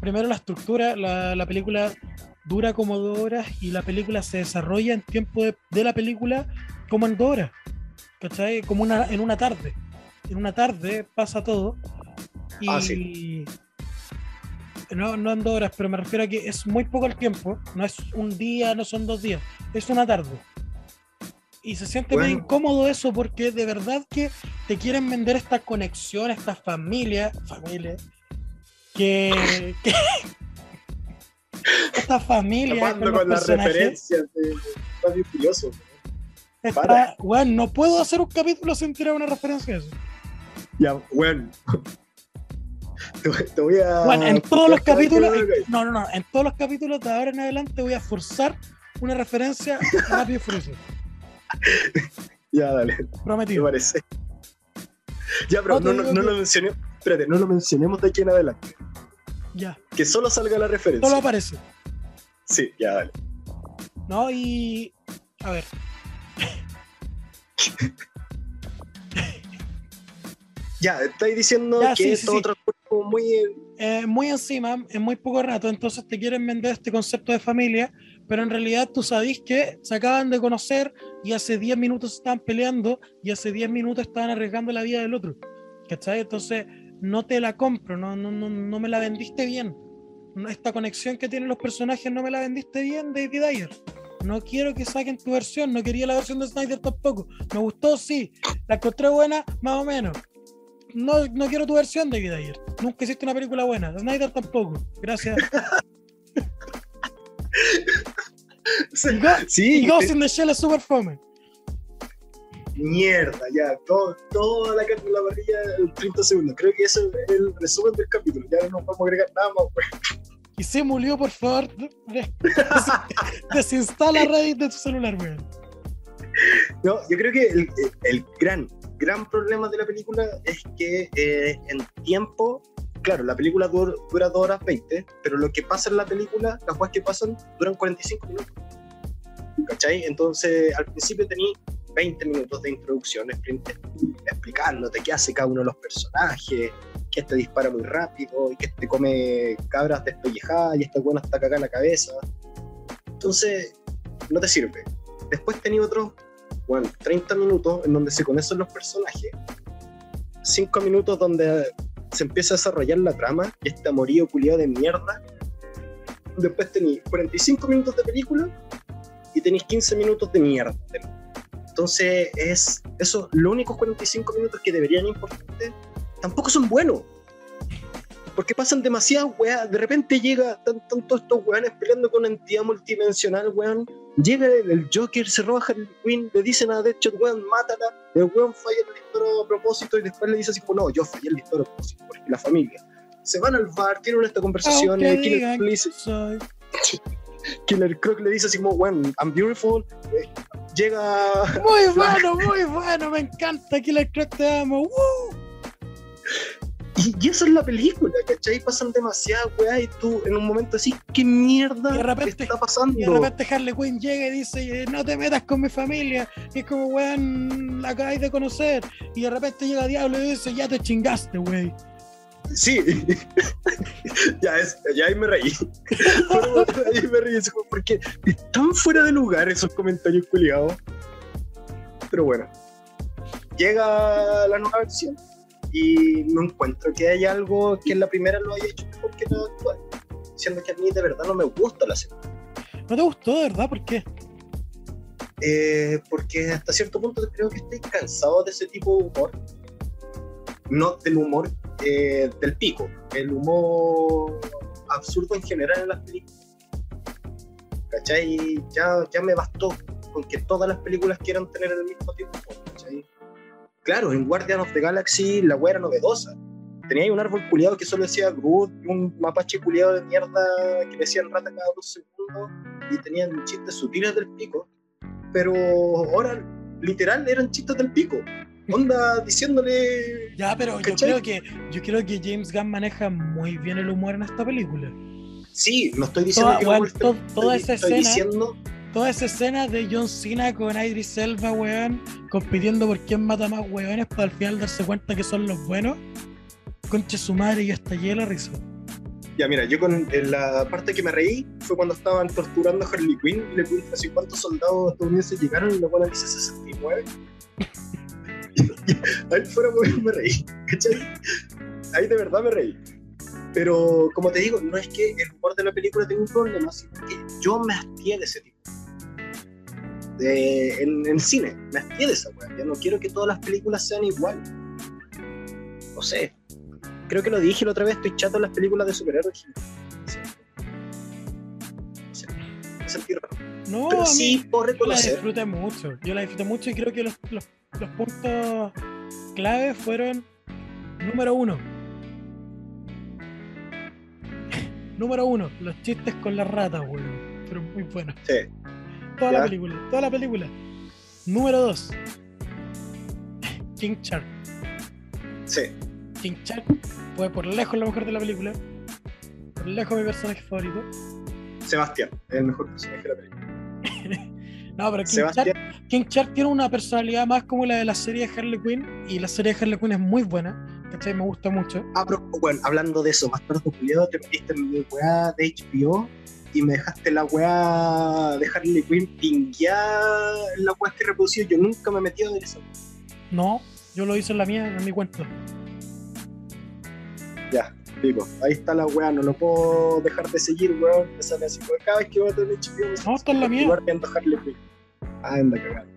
[0.00, 1.92] Primero la estructura, la, la película
[2.44, 6.46] dura como dos horas y la película se desarrolla en tiempo de, de la película
[6.88, 7.50] como en dos horas.
[8.20, 8.62] ¿Cachai?
[8.62, 9.74] Como una, en una tarde.
[10.28, 11.76] En una tarde pasa todo.
[12.60, 13.44] Y Ah, sí.
[14.94, 17.58] no, no en dos horas, pero me refiero a que es muy poco el tiempo.
[17.74, 19.40] No es un día, no son dos días.
[19.74, 20.30] Es una tarde.
[21.66, 22.38] Y se siente muy Bueno.
[22.38, 24.30] incómodo eso porque de verdad que
[24.68, 27.96] te quieren vender esta conexión, esta familia, familia,
[28.94, 29.92] que, que-
[31.96, 35.72] esta familia con con las referencias de Furioso.
[36.62, 37.16] está, para.
[37.18, 39.90] bueno, no puedo hacer un capítulo sin tirar una referencia a eso.
[40.78, 41.50] Ya, weón.
[43.24, 44.04] Te, voy- te voy a.
[44.04, 45.32] Bueno, en todos los capítulos,
[45.66, 48.56] no, no, no, en todos los capítulos de ahora en adelante voy a forzar
[49.00, 50.70] una referencia a Rápido y Furioso.
[52.52, 53.64] Ya, dale, me Prometido.
[53.64, 54.00] parece.
[55.50, 56.70] Ya, pero No, lo mencioné.
[56.98, 58.74] Espérate, no lo mencionemos de aquí en adelante.
[59.54, 61.08] Ya, Que solo salga la referencia.
[61.08, 61.56] solo aparece.
[62.44, 63.10] Sí, ya, dale.
[64.08, 64.30] ¿No?
[64.30, 64.92] Y.
[65.44, 65.64] A ver.
[70.80, 72.42] Ya, estáis diciendo Ya, que sí, esto sí, sí.
[72.42, 73.24] transcurre como muy.
[73.78, 77.90] eh, muy encima, en muy poco rato, entonces te quieren vender este concepto de familia,
[78.28, 80.92] pero en realidad tú sabís que se acaban de conocer
[81.26, 85.12] y hace 10 minutos estaban peleando y hace 10 minutos estaban arriesgando la vida del
[85.12, 85.36] otro.
[85.88, 86.20] ¿Cachai?
[86.20, 86.66] Entonces
[87.00, 89.76] no te la compro, no, no, no, no me la vendiste bien.
[90.48, 93.70] Esta conexión que tienen los personajes no me la vendiste bien, David Ayer.
[94.24, 97.26] No quiero que saquen tu versión, no quería la versión de Snyder tampoco.
[97.52, 98.32] Me gustó, sí.
[98.68, 100.16] La encontré buena, más o menos.
[100.94, 102.60] No, no quiero tu versión, David Ayer.
[102.80, 103.98] Nunca hiciste una película buena.
[103.98, 104.74] Snyder tampoco.
[105.02, 105.36] Gracias.
[109.48, 111.18] Sí, y Ghost in the Shell es super fome.
[112.74, 113.76] mierda, ya.
[113.86, 116.54] Todo, toda la la parrilla en 30 segundos.
[116.58, 118.46] Creo que ese es el resumen del capítulo.
[118.50, 120.30] Ya no vamos a agregar nada más, weón.
[120.58, 121.68] Y se murió, por favor.
[121.76, 122.34] de- de-
[123.54, 125.36] Desinstala Reddit de tu celular, weón.
[126.82, 127.68] No, yo creo que el,
[128.04, 132.62] el gran, gran problema de la película es que eh, en tiempo,
[133.06, 136.58] claro, la película dura, dura 2 horas 20, pero lo que pasa en la película,
[136.66, 138.52] las cosas que pasan, duran 45 minutos.
[139.68, 140.02] ¿Cachai?
[140.02, 141.52] Entonces, al principio tení
[141.94, 143.62] 20 minutos de introducción expli-
[144.26, 146.72] explicándote qué hace cada uno de los personajes,
[147.12, 151.38] que este dispara muy rápido y que este come cabras despellejadas y este bueno está
[151.38, 152.12] cagada en la cabeza.
[153.06, 153.72] Entonces,
[154.30, 154.82] no te sirve.
[155.30, 156.12] Después tenía otros,
[156.66, 159.30] bueno, 30 minutos en donde se conocen los personajes,
[160.42, 161.66] 5 minutos donde
[162.12, 165.22] se empieza a desarrollar la trama este amorío culiado de mierda.
[166.36, 168.48] Después tenéis 45 minutos de película
[169.34, 170.74] y tenéis 15 minutos de mierda.
[171.68, 175.72] Entonces, es eso, los únicos 45 minutos que deberían importarte
[176.20, 177.02] tampoco son buenos.
[178.36, 179.70] Porque pasan demasiadas weas.
[179.70, 183.86] De repente llega, tanto todos estos weones peleando con una entidad multidimensional, weón.
[184.22, 187.86] Llega el, Joker, se roba a Harley Quinn, le dicen a Deadshot, weón, mátala.
[188.14, 191.04] El weón falla el disparo a propósito y después le dice así como, no, yo
[191.04, 192.86] fallé el disparo a propósito, porque la familia.
[193.22, 195.90] Se van al bar, tienen esta conversación y Killer, le dice,
[197.66, 199.84] Killer Croc le dice así como, weón, I'm beautiful.
[200.12, 200.28] Eh,
[200.74, 201.44] llega...
[201.62, 204.82] Muy bueno, muy bueno, me encanta Killer Croc, te amo.
[204.82, 205.35] ¡Woo!
[207.06, 208.58] Y, eso es la película, ¿cachai?
[208.58, 212.98] Pasan demasiadas weas y tú en un momento así, ¿qué mierda está pasando?
[212.98, 216.28] Y de repente Harley Quinn llega y dice, no te metas con mi familia.
[216.52, 218.84] Y es como, weón, la acabáis de conocer.
[219.14, 221.72] Y de repente llega Diablo y dice, ya te chingaste, wey.
[222.54, 222.80] Sí,
[224.42, 225.52] ya, es, ya ahí me reí.
[226.94, 227.38] ahí me reí,
[227.70, 230.74] porque están fuera de lugar esos comentarios culiados.
[232.10, 232.48] Pero bueno,
[233.56, 235.16] llega la nueva versión
[235.72, 239.24] y no encuentro que haya algo que en la primera lo haya hecho mejor que
[239.28, 239.78] la actual.
[240.36, 242.30] Siendo que a mí de verdad no me gusta la segunda.
[242.88, 243.68] ¿No te gustó de verdad?
[243.68, 244.04] ¿Por qué?
[245.42, 249.30] Eh, porque hasta cierto punto creo que estoy cansado de ese tipo de humor.
[250.70, 251.50] No del humor
[251.84, 254.40] eh, del pico, el humor
[254.88, 256.56] absurdo en general en las películas.
[257.88, 258.62] ¿Cachai?
[258.74, 259.68] Ya, ya me bastó
[260.12, 262.38] con que todas las películas quieran tener el mismo tiempo.
[262.64, 262.75] ¿cachai?
[263.86, 266.36] Claro, en Guardian of the Galaxy la weá era novedosa.
[266.88, 270.44] Tenía ahí un árbol culiado que solo decía Groot, un mapache culiado de mierda
[270.90, 272.50] que decían rata cada dos segundos
[272.90, 274.68] y tenían chistes sutiles del pico.
[275.32, 276.44] Pero ahora,
[276.82, 278.18] literal, eran chistes del pico.
[278.70, 280.36] Onda diciéndole.
[280.36, 284.14] Ya, pero yo creo, que, yo creo que James Gunn maneja muy bien el humor
[284.16, 284.92] en esta película.
[285.52, 288.56] Sí, no estoy diciendo que toda esa escena, diciendo
[288.96, 293.60] toda esa escena de John Cena con Idris Elba, weón, compitiendo por quién mata más
[293.68, 295.98] weones para al final darse cuenta que son los buenos.
[296.88, 298.52] Conche su madre y hasta la risa.
[299.36, 303.18] Ya, mira, yo con la parte que me reí fue cuando estaban torturando a Harley
[303.22, 307.04] Quinn y le pregunté así cuántos soldados estadounidenses llegaron y la buena dice 69.
[309.30, 309.68] ahí fuera
[310.02, 311.06] me reí, ¿cachai?
[311.92, 312.74] Ahí de verdad me reí.
[313.52, 316.72] Pero como te digo, no es que el humor de la película tenga un problema,
[316.72, 318.55] sino que yo me hastié de ese tipo
[320.20, 321.56] en, el cine.
[321.72, 322.48] Me de esa weá.
[322.58, 324.42] Ya no quiero que todas las películas sean igual.
[325.94, 326.34] No sé.
[327.08, 329.46] Creo que lo dije la otra vez, estoy chato en las películas de superhéroes.
[329.98, 332.26] No sé.
[332.78, 333.28] Me sentí raro.
[333.68, 335.04] No, Pero sí, por reconocer.
[335.04, 335.98] Yo la disfruté mucho.
[336.02, 337.48] Yo la disfruté mucho y creo que los, los,
[337.80, 338.72] los puntos
[339.34, 340.24] clave fueron:
[340.98, 341.58] número uno.
[344.98, 347.44] número uno, los chistes con las ratas, weón.
[347.48, 348.14] Pero muy buenos.
[348.24, 348.34] Sí.
[349.18, 350.46] Toda la película, toda la película.
[351.26, 351.90] Número 2.
[353.78, 354.24] King Shark.
[355.46, 355.62] Sí.
[356.20, 356.64] King Shark
[357.16, 358.52] fue por lejos la mejor de la película.
[359.54, 360.82] Por lejos mi personaje favorito.
[361.66, 363.46] Sebastián, el mejor personaje de la película.
[364.76, 368.28] no, pero King Shark, King Shark tiene una personalidad más como la de la serie
[368.28, 368.86] de Harley Quinn.
[369.08, 370.84] Y la serie de Harley Quinn es muy buena.
[370.92, 371.14] ¿Cachai?
[371.14, 371.84] Me gusta mucho.
[371.94, 373.62] Ah, pero bueno, hablando de eso, más tarde,
[374.10, 376.08] te metiste en mi weá de HBO
[376.56, 381.48] y me dejaste la weá de Harley Quinn pingueada en la weá que he reproducido.
[381.48, 382.60] Yo nunca me he metido en eso.
[383.30, 383.60] No,
[383.94, 385.18] yo lo hice en la mía, en mi cuenta.
[387.52, 391.14] Ya, digo, ahí está la weá, no lo puedo dejar de seguir, weón.
[391.16, 393.10] Me sale así, cada vez que voy a tener HBO.
[393.10, 393.68] No, está en la mía.
[394.14, 394.56] Harley Quinn.
[395.22, 395.88] Ah, anda cagado.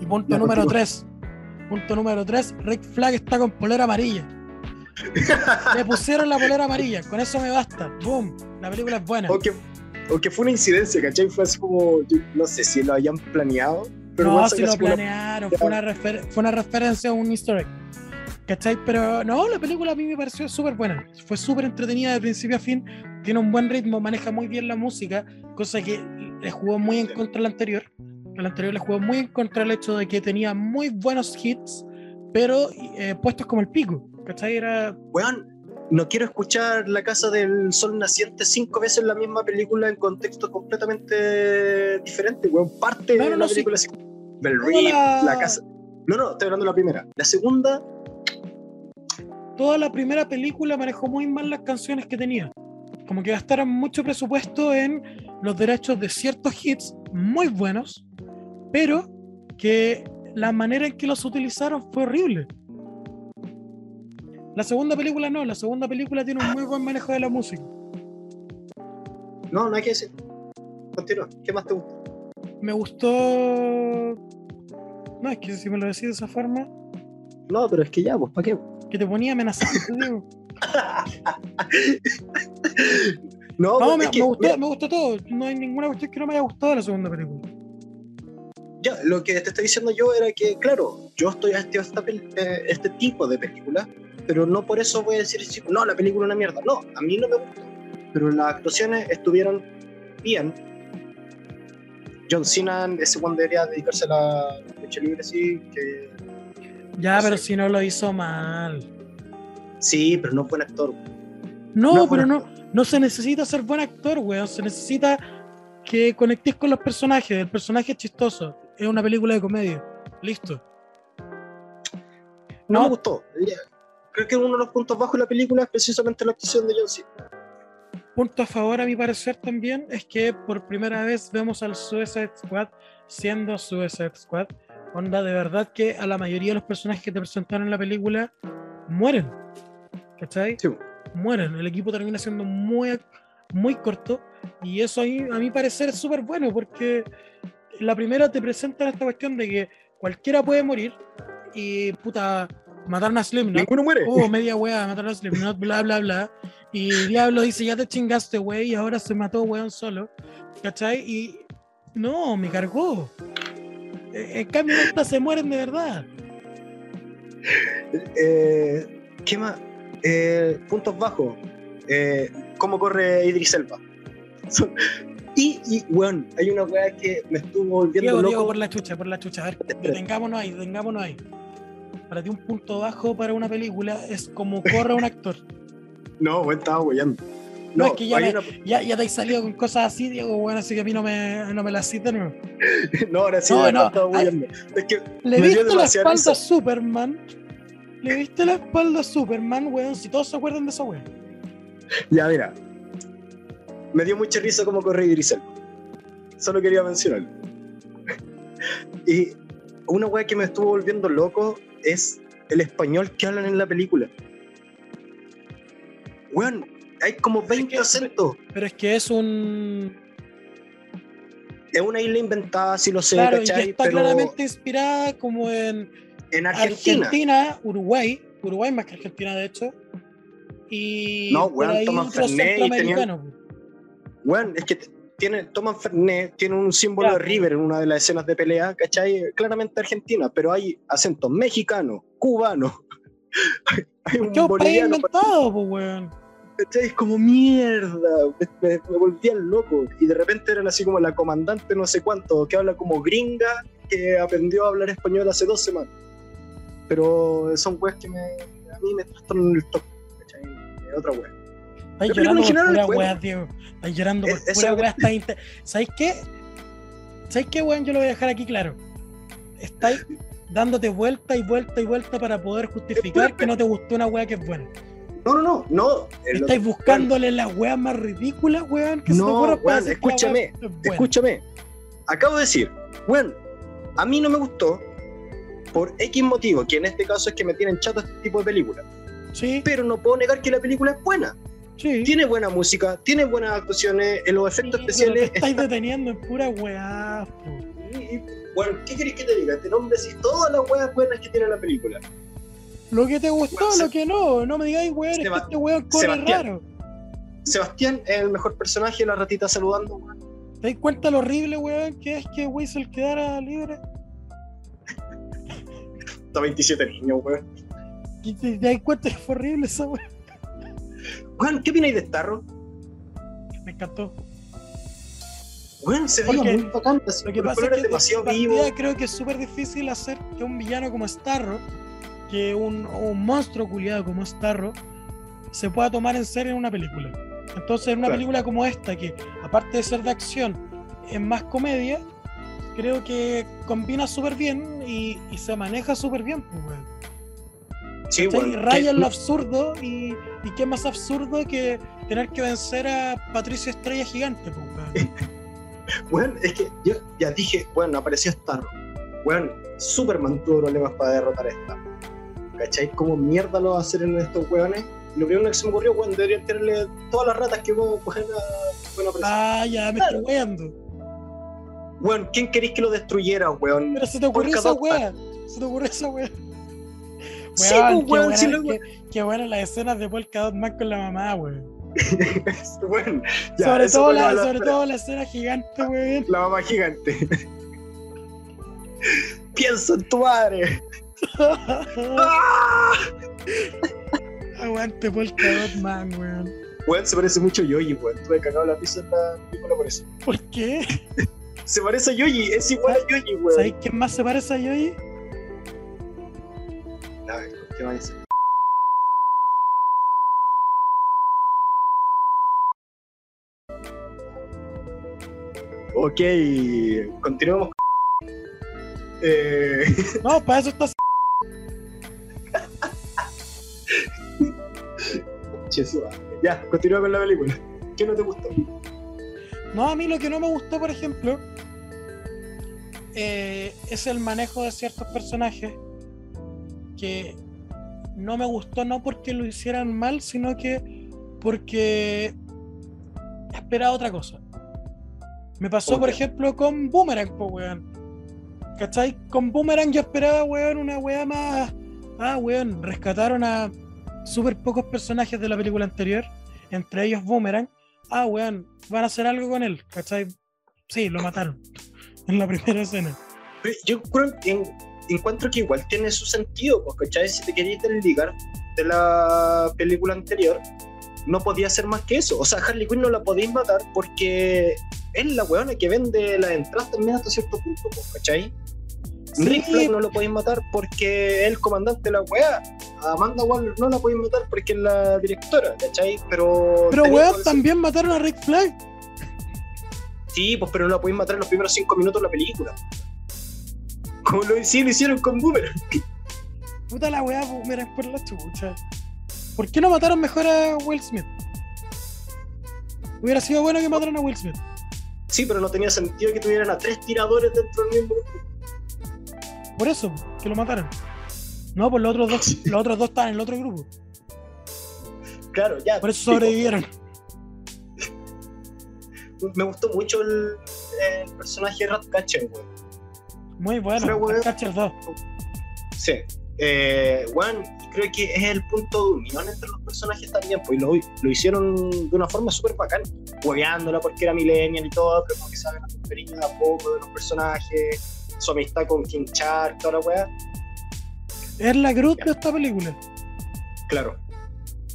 [0.00, 1.06] Y punto número 3.
[1.70, 4.28] Punto número 3, Rick Flag está con polera amarilla.
[5.76, 7.90] Le pusieron la polera amarilla, con eso me basta.
[8.04, 9.30] Boom, la película es buena.
[9.30, 9.52] Okay
[10.10, 11.28] o que fue una incidencia, ¿cachai?
[11.28, 12.00] Fue así como,
[12.34, 13.88] no sé si lo hayan planeado.
[14.16, 17.66] Pero no, si lo planearon, fue, una fue una referencia a un easter egg.
[18.46, 18.76] ¿Cachai?
[18.84, 21.06] Pero no, la película a mí me pareció súper buena.
[21.26, 22.84] Fue súper entretenida de principio a fin.
[23.22, 25.24] Tiene un buen ritmo, maneja muy bien la música,
[25.56, 25.98] cosa que
[26.42, 27.84] le jugó muy en contra al anterior.
[28.36, 31.86] Al anterior le jugó muy en contra el hecho de que tenía muy buenos hits,
[32.34, 34.06] pero eh, puestos como el pico.
[34.26, 34.56] ¿Cachai?
[34.56, 34.94] Era.
[35.12, 35.53] Weón,
[35.90, 39.96] no quiero escuchar La Casa del Sol Naciente cinco veces en la misma película en
[39.96, 42.70] contexto completamente diferente, weón.
[42.80, 43.88] Parte de la película así.
[44.40, 44.58] Bell
[45.24, 45.36] la...
[45.38, 45.62] casa.
[46.06, 47.06] No, no, estoy hablando de la primera.
[47.16, 47.82] La segunda.
[49.56, 52.50] Toda la primera película manejó muy mal las canciones que tenía.
[53.06, 55.02] Como que gastaron mucho presupuesto en
[55.42, 58.04] los derechos de ciertos hits muy buenos,
[58.72, 59.06] pero
[59.58, 60.04] que
[60.34, 62.46] la manera en que los utilizaron fue horrible.
[64.56, 67.62] La segunda película no, la segunda película tiene un muy buen manejo de la música.
[69.50, 70.10] No, no hay que decir.
[70.94, 72.04] Continúa, ¿qué más te gustó?
[72.60, 73.08] Me gustó.
[75.22, 76.68] No, es que si me lo decís de esa forma.
[77.50, 78.58] No, pero es que ya, pues, ¿para qué?
[78.90, 80.24] Que te ponía amenazante, digo.
[83.58, 85.16] no, No, weón, me, es que, me gustó, me gustó todo.
[85.30, 87.40] No hay ninguna cuestión que no me haya gustado la segunda película.
[88.82, 92.62] ya, lo que te estoy diciendo yo era que, claro, yo estoy este, pel- eh,
[92.68, 93.88] este tipo de película,
[94.26, 96.60] pero no por eso voy a decir, no, la película es una mierda.
[96.64, 97.60] No, a mí no me gustó.
[98.12, 99.62] Pero las actuaciones estuvieron
[100.22, 100.52] bien.
[102.30, 106.10] John Cena, ese one debería dedicarse a la lucha libre, sí, que
[106.98, 107.44] Ya, No pero sé.
[107.44, 108.80] si no lo hizo mal.
[109.78, 110.94] sí, pero no es buen actor.
[111.74, 114.48] No, No, pero no, no se necesita ser buen actor, weón.
[114.48, 115.18] Se necesita
[115.84, 117.32] que conectes con los personajes.
[117.36, 118.56] El personaje es chistoso.
[118.78, 119.84] Es una película de comedia.
[120.22, 120.62] Listo.
[122.68, 122.82] No, No.
[122.84, 123.22] me gustó.
[124.14, 126.74] Creo que uno de los puntos bajos de la película es precisamente la actuación de
[126.78, 127.30] John Cena.
[128.14, 132.30] Punto a favor, a mi parecer, también es que por primera vez vemos al Suicide
[132.36, 132.68] Squad
[133.08, 134.46] siendo Suicide Squad.
[134.94, 137.78] Onda, de verdad que a la mayoría de los personajes que te presentaron en la
[137.78, 138.32] película
[138.88, 139.28] mueren.
[140.20, 140.56] ¿Cachai?
[140.60, 140.68] Sí.
[141.14, 141.56] Mueren.
[141.56, 142.96] El equipo termina siendo muy,
[143.52, 144.20] muy corto.
[144.62, 147.02] Y eso a mí, a mi parecer es súper bueno porque
[147.80, 150.92] la primera te presentan esta cuestión de que cualquiera puede morir
[151.52, 152.46] y puta,
[152.88, 153.58] mataron a Slim, ¿no?
[153.58, 154.02] Ninguno muere.
[154.06, 156.30] Oh, media weá, mataron a Slipknot, bla, bla, bla.
[156.72, 160.08] Y Diablo dice, ya te chingaste, wey, y ahora se mató, weón, solo.
[160.62, 161.00] ¿Cachai?
[161.00, 161.38] Y
[161.94, 163.10] no, me cargó.
[164.12, 166.04] Eh, En cambio, estas se mueren de verdad.
[168.16, 169.56] Eh, ¿Qué más?
[170.02, 171.36] Eh, puntos bajos.
[171.88, 173.78] Eh, ¿Cómo corre Idris Elba?
[175.36, 178.28] Y, y, weón, hay una weá que me estuvo volviendo Diego, loco.
[178.28, 179.42] Diego, por la chucha, por la chucha.
[179.42, 181.16] A ver, detengámonos ahí, detengámonos ahí.
[182.14, 185.34] Para ti, un punto bajo para una película es como corre un actor.
[186.20, 187.20] No, weón, estaba weyando.
[187.74, 190.08] No, es que ya hay me- una- Ya, ya te has salido con cosas así,
[190.08, 192.16] Diego, bueno, así que a mí no me, no me las citan.
[192.16, 192.32] No.
[193.10, 194.46] no, ahora sí, No, no, estaba weyando.
[194.76, 196.34] Es que ¿Le viste la espalda a.
[196.36, 197.18] Superman?
[198.00, 199.96] ¿Le viste la espalda a Superman, weón?
[199.96, 201.02] Si todos se acuerdan de esa weón.
[202.10, 202.54] Ya, mira.
[203.92, 205.44] Me dio mucha risa como corre Idris Elba.
[206.36, 207.26] Solo quería mencionarlo.
[209.04, 209.30] y
[209.88, 212.20] una weá que me estuvo volviendo loco es
[212.50, 214.08] el español que hablan en la película.
[216.32, 216.66] Weón,
[217.02, 218.36] hay como 20 que- acentos.
[218.52, 219.96] Pero es que es un.
[221.72, 223.70] Es una isla inventada, si lo sé, claro, y ¿cachai?
[223.70, 225.90] está Pero claramente inspirada como en
[226.30, 227.06] en Argentina.
[227.06, 228.20] Argentina, Uruguay.
[228.42, 229.74] Uruguay más que Argentina, de hecho.
[230.70, 233.32] Y No, weón, toman Fernet y tenían-.
[234.24, 234.78] Weón, es que
[235.16, 238.36] t- tiene, toman Fernet, tiene un símbolo de River en una de las escenas de
[238.36, 239.32] pelea, ¿cachai?
[239.34, 242.72] Claramente argentina, pero hay acentos mexicanos, cubanos.
[244.04, 246.10] hay un ¿Qué es un país boliviano, inventado, pues, weón?
[246.56, 246.84] ¿cachai?
[246.86, 248.26] Es como mierda.
[248.60, 249.86] Me, me, me volvían loco.
[250.00, 253.64] Y de repente eran así como la comandante no sé cuánto, que habla como gringa,
[253.88, 255.90] que aprendió a hablar español hace dos semanas.
[256.88, 259.86] Pero son weas que me, a mí me trastornan el toque,
[260.20, 260.42] ¿cachai?
[260.96, 261.43] Otra wea.
[261.98, 263.48] Película llorando por pura weá, Diego.
[263.76, 264.88] Estás llorando por Es- eso pura weá.
[264.90, 266.14] estás inte- ¿Sabes qué?
[267.28, 267.84] ¿Sabes qué, weón?
[267.84, 268.74] Yo lo voy a dejar aquí claro.
[269.60, 270.06] Estáis
[270.50, 274.26] dándote vuelta y vuelta y vuelta para poder justificar que no te gustó una weá
[274.26, 274.64] que es buena.
[275.24, 276.08] No, no, no, no.
[276.26, 280.70] Estáis buscándole las weas más ridículas, weón, que se te No, para weón, escúchame, es.
[280.92, 281.40] Escúchame,
[282.06, 282.70] acabo de decir,
[283.08, 283.32] bueno,
[283.96, 284.80] a mí no me gustó
[285.72, 288.44] por X motivo, que en este caso es que me tienen chato este tipo de
[288.44, 288.84] películas,
[289.32, 291.34] Sí, pero no puedo negar que la película es buena.
[291.76, 292.02] Sí.
[292.04, 295.30] Tiene buena música, tiene buenas actuaciones, en los efectos Sí, especiales.
[295.32, 297.26] te estáis deteniendo en pura weá,
[297.92, 298.20] y-
[298.54, 299.58] Bueno, ¿qué querés que te diga?
[299.60, 301.98] Te nombre así todas las weas buenas que tiene la película.
[302.90, 304.46] Lo que te gustó, lo Se- que no.
[304.46, 306.44] No me digáis, weón, es que este weón corre Sebastián.
[306.46, 306.62] raro.
[307.42, 309.96] Sebastián es el mejor personaje, la ratita saludando.
[309.96, 310.18] weón.
[310.60, 313.78] ¿Te das cuenta lo horrible, weón, que es que Weasel quedara libre?
[316.26, 317.44] Está 27 niños, weón.
[318.22, 320.13] ¿Y ¿Te, te das cuenta que fue horrible esa weón?
[321.38, 322.42] Weón, ¿qué opináis de Starro?
[323.64, 324.14] Me encantó.
[325.86, 328.56] Weón, se veía muy bacán, Lo que pasa es que de demasiado vivo.
[328.76, 331.58] creo que es súper difícil hacer que un villano como Starro,
[332.30, 334.72] que un, un monstruo culiado como Starro,
[335.50, 337.12] se pueda tomar en serio en una película.
[337.56, 338.16] Entonces, en una Claro.
[338.18, 339.14] película como esta, que
[339.44, 340.56] aparte de ser de acción,
[341.10, 342.00] es más comedia,
[342.76, 346.93] creo que combina súper bien y, y se maneja súper bien, pues, weón.
[348.10, 351.78] Sí, Y raya que- lo absurdo y, y qué más absurdo que
[352.08, 355.06] tener que vencer a Patricio Estrella Gigante, pues.
[356.10, 358.66] Bueno, es que yo ya dije, bueno, apareció Starro.
[359.24, 361.90] Bueno, Superman tuvo problemas para derrotar a Starro.
[362.56, 362.90] ¿Cachai?
[362.92, 364.82] ¿Cómo mierda lo va a hacer en estos weones?
[365.16, 368.24] Lo primero que se me ocurrió, bueno, deberían tenerle todas las ratas que pueden coger
[368.24, 369.10] a buena.
[369.24, 370.18] Ah, ya, me Claro.
[370.20, 370.64] estoy weando.
[372.00, 373.92] Weón, ¿quién queréis que lo destruyera, weón?
[373.94, 375.12] Pero se te ocurrió esa wea.
[375.46, 376.30] Se te ocurrió esa wea.
[377.54, 378.80] Sí, Weón, pues, weón, qué, sí, buena, lo- qué,
[379.12, 381.64] qué buenas las escenas de Polka Dot Man con la mamá, weón.
[382.88, 383.22] bueno,
[383.58, 386.24] ya, sobre todo, la, sobre todo la escena gigante, weón.
[386.28, 387.16] La mamá gigante.
[389.54, 390.82] Pienso en tu madre.
[391.38, 392.92] ¡Ah!
[394.60, 396.50] Aguante Polka Dot Man, weón.
[396.86, 398.16] Weón, se parece mucho a Yoyi, weón.
[398.24, 400.04] Tuve cagado la pizza en la película por eso.
[400.24, 400.86] ¿Por qué?
[401.64, 403.54] Se parece a Yoyi, es igual a Yoyi, weón.
[403.54, 404.92] ¿Sabéis quién más se parece a Yoyi?
[407.74, 408.24] A ver, ¿qué va a decir?
[415.94, 416.20] Ok,
[417.20, 417.68] continuemos.
[419.26, 419.86] Eh,
[420.22, 420.86] No, para eso está.
[425.72, 426.02] Jesús,
[426.42, 427.58] ya, continúa con la película.
[427.96, 428.50] ¿Qué no te gustó?
[429.74, 431.38] No, a mí lo que no me gustó, por ejemplo,
[433.14, 435.72] eh, es el manejo de ciertos personajes
[436.98, 437.34] que
[438.16, 441.10] no me gustó no porque lo hicieran mal, sino que
[441.40, 442.34] porque
[443.52, 444.40] esperaba otra cosa.
[445.60, 447.92] Me pasó, por ejemplo, con Boomerang, po, weón.
[448.78, 449.16] ¿Cachai?
[449.28, 451.72] Con Boomerang yo esperaba, weón, una weá más.
[452.18, 453.70] Ah, weón, rescataron a
[454.24, 456.24] súper pocos personajes de la película anterior,
[456.70, 457.68] entre ellos Boomerang.
[458.10, 460.26] Ah, weón, van a hacer algo con él, ¿cachai?
[460.88, 461.60] Sí, lo mataron
[462.26, 463.16] en la primera escena.
[463.86, 464.62] Yo creo que
[465.08, 467.28] encuentro que igual tiene su sentido, porque ¿cachai?
[467.28, 468.34] Si te querías desligar
[468.76, 470.60] de la película anterior,
[471.26, 472.38] no podía ser más que eso.
[472.38, 474.74] O sea, Harley Quinn no la podéis matar porque
[475.12, 478.52] es la weona que vende las entradas también hasta cierto punto, pues, ¿cachai?
[479.32, 479.44] Sí.
[479.48, 482.62] Rick Flag no lo podéis matar porque es el comandante de la weá.
[483.02, 486.20] Amanda Waller no la podéis matar porque es la directora, ¿cachai?
[486.30, 486.88] Pero.
[486.90, 488.72] Pero ese- también mataron a Rick Flag.
[490.28, 492.74] Sí, pues pero no la podéis matar en los primeros cinco minutos de la película.
[494.24, 495.74] Como lo, lo hicieron con Boomerang.
[496.88, 498.74] Puta la weá, Boomerang por la chucha.
[499.56, 501.24] ¿Por qué no mataron mejor a Will Smith?
[503.22, 504.56] Hubiera sido bueno que mataran a Will Smith.
[505.28, 508.30] Sí, pero no tenía sentido que tuvieran a tres tiradores dentro del mismo grupo.
[509.78, 510.12] Por eso,
[510.42, 510.88] que lo mataron.
[511.74, 513.86] No, pues los otros dos, los otros dos estaban en el otro grupo.
[515.52, 516.00] Claro, ya.
[516.00, 516.86] Por eso sobrevivieron.
[519.54, 520.56] Me gustó mucho el,
[521.24, 522.66] el personaje de Ratcatcher, weón.
[523.58, 524.06] Muy bueno.
[524.42, 524.92] Catcher 2.
[525.96, 526.12] Sí.
[526.58, 530.92] Eh, weón, creo que es el punto de unión entre los personajes también, pues lo,
[531.22, 533.02] lo hicieron de una forma súper bacán,
[533.44, 537.00] hueveándola porque era millennial y todo, pero como que saben cariño de a poco de
[537.00, 540.28] los personajes, su amistad con King Shark, toda la weá,
[541.58, 542.96] Es la Groot de esta película.
[543.88, 544.16] claro.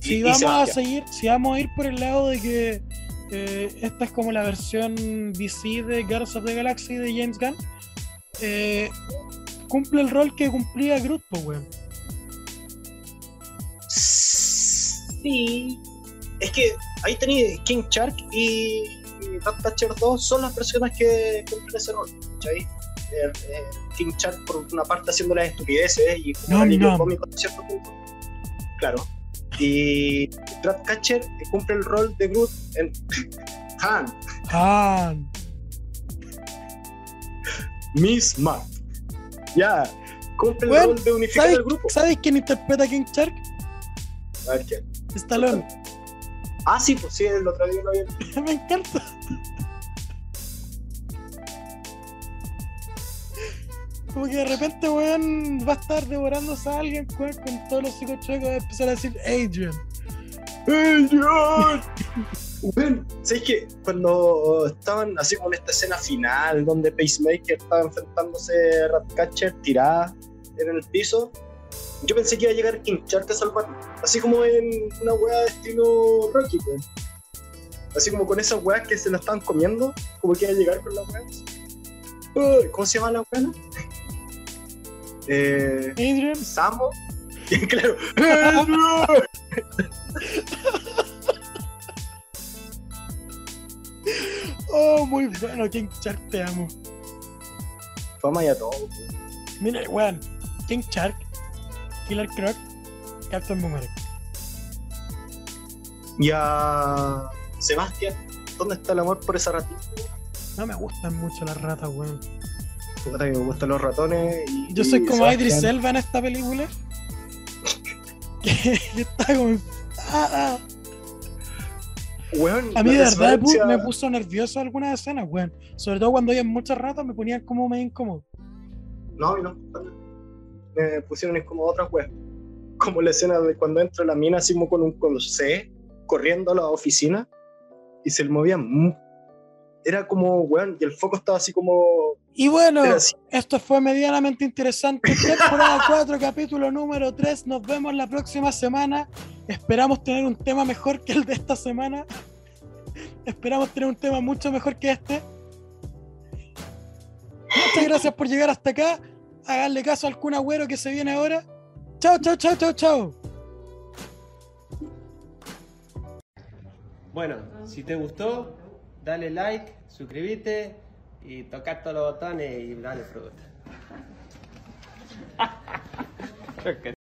[0.02, 2.82] Si Y- y vamos a seguir, si vamos a ir por el lado de que
[3.32, 7.56] eh, esta es como la versión DC de Guardians of the Galaxy de James Gunn,
[8.42, 8.90] eh,
[9.68, 11.68] cumple el rol que cumplía Groot, pues, weón.
[13.88, 15.80] Sí.
[16.40, 16.74] Es que
[17.04, 18.84] ahí tenéis King Shark y
[19.44, 22.10] Ratcatcher 2 son las personas que cumplen ese rol.
[22.36, 22.60] ¿cachai?
[22.60, 23.64] Eh, eh,
[23.98, 27.94] King Shark por una parte haciendo las estupideces y como cómico a cierto punto.
[28.80, 29.06] Claro.
[29.60, 30.30] Y
[30.64, 31.22] Ratcatcher
[31.52, 32.94] cumple el rol de Groot en
[33.82, 34.06] Han,
[34.52, 35.14] Ah,
[37.96, 38.64] Miss Mark.
[39.56, 39.84] Ya.
[40.38, 41.90] Cumple el Bueno, rol de unificar ¿sabes, el grupo.
[41.90, 43.34] ¿sabes quién interpreta a King Shark?
[44.48, 44.84] A ver qué.
[45.16, 45.66] Stallone.
[46.66, 49.04] Ah, sí, pues sí, el otro día lo había Me encanta.
[54.14, 57.94] Como que de repente, weón, va a estar devorándose a alguien weón, con todos los
[57.94, 59.74] psicochuecos va a empezar a decir Adrian.
[60.68, 61.82] ¡Adrian!
[62.62, 68.84] Bueno, ¿sabes que Cuando estaban así como en esta escena final donde Pacemaker estaba enfrentándose
[68.84, 70.14] a Ratcatcher tirada
[70.58, 71.32] en el piso,
[72.04, 73.76] yo pensé que iba a llegar King Shark a salvarlo.
[74.04, 76.82] Así como en una weá de estilo Rocky, weón.
[77.96, 80.82] Así como con esas weas que se la estaban comiendo, como que iba a llegar
[80.82, 81.44] con las weas.
[82.36, 83.52] Uy, ¿Cómo se llama la weá?
[85.28, 86.36] Eh, Adrian.
[86.36, 86.90] Samo.
[87.70, 87.96] claro.
[94.82, 96.66] Oh, muy bueno, King Shark, te amo.
[98.22, 98.70] Fama y a todo.
[98.72, 98.90] weón.
[99.60, 100.20] Mira, weón,
[100.68, 101.16] King Shark,
[102.08, 102.56] Killer Croc,
[103.30, 103.90] Captain Boomerang.
[106.18, 108.14] Y a Sebastián,
[108.58, 109.82] ¿dónde está el amor por esa ratita?
[110.58, 112.20] No me gustan mucho las ratas, weón.
[113.04, 114.50] Puta que me gustan los ratones.
[114.50, 115.42] Y, Yo soy y como Sebastián.
[115.42, 116.68] Idris Elba en esta película.
[118.42, 119.58] que está como.
[120.10, 120.59] Ah, ah.
[122.40, 125.54] Weón, A mí de verdad me pu- resonancia- me puso nervioso algunas escenas, weón.
[125.76, 128.24] Sobre todo cuando había muchas ratas me ponían como medio incómodo.
[129.18, 129.56] No, mí no.
[129.74, 129.94] también.
[130.76, 132.10] Me pusieron como otras weas.
[132.78, 135.70] como la escena de cuando entra la mina así como con un con C,
[136.06, 137.28] corriendo a la oficina
[138.06, 138.58] y se le movía.
[139.84, 141.84] Era como, weón, y el foco estaba así como.
[142.34, 142.84] Y bueno,
[143.32, 145.14] esto fue medianamente interesante.
[145.14, 147.48] Temporada 4, capítulo número 3.
[147.48, 149.10] Nos vemos la próxima semana.
[149.50, 152.06] Esperamos tener un tema mejor que el de esta semana.
[153.26, 155.22] Esperamos tener un tema mucho mejor que este.
[157.68, 159.00] Muchas gracias por llegar hasta acá.
[159.46, 161.44] Háganle caso al Kun Agüero que se viene ahora.
[162.00, 163.14] Chao, chao, chao, chao, chao.
[167.14, 168.56] Bueno, si te gustó,
[169.04, 170.76] dale like, suscríbete
[171.24, 173.44] y toca todos los botones y dale fruta.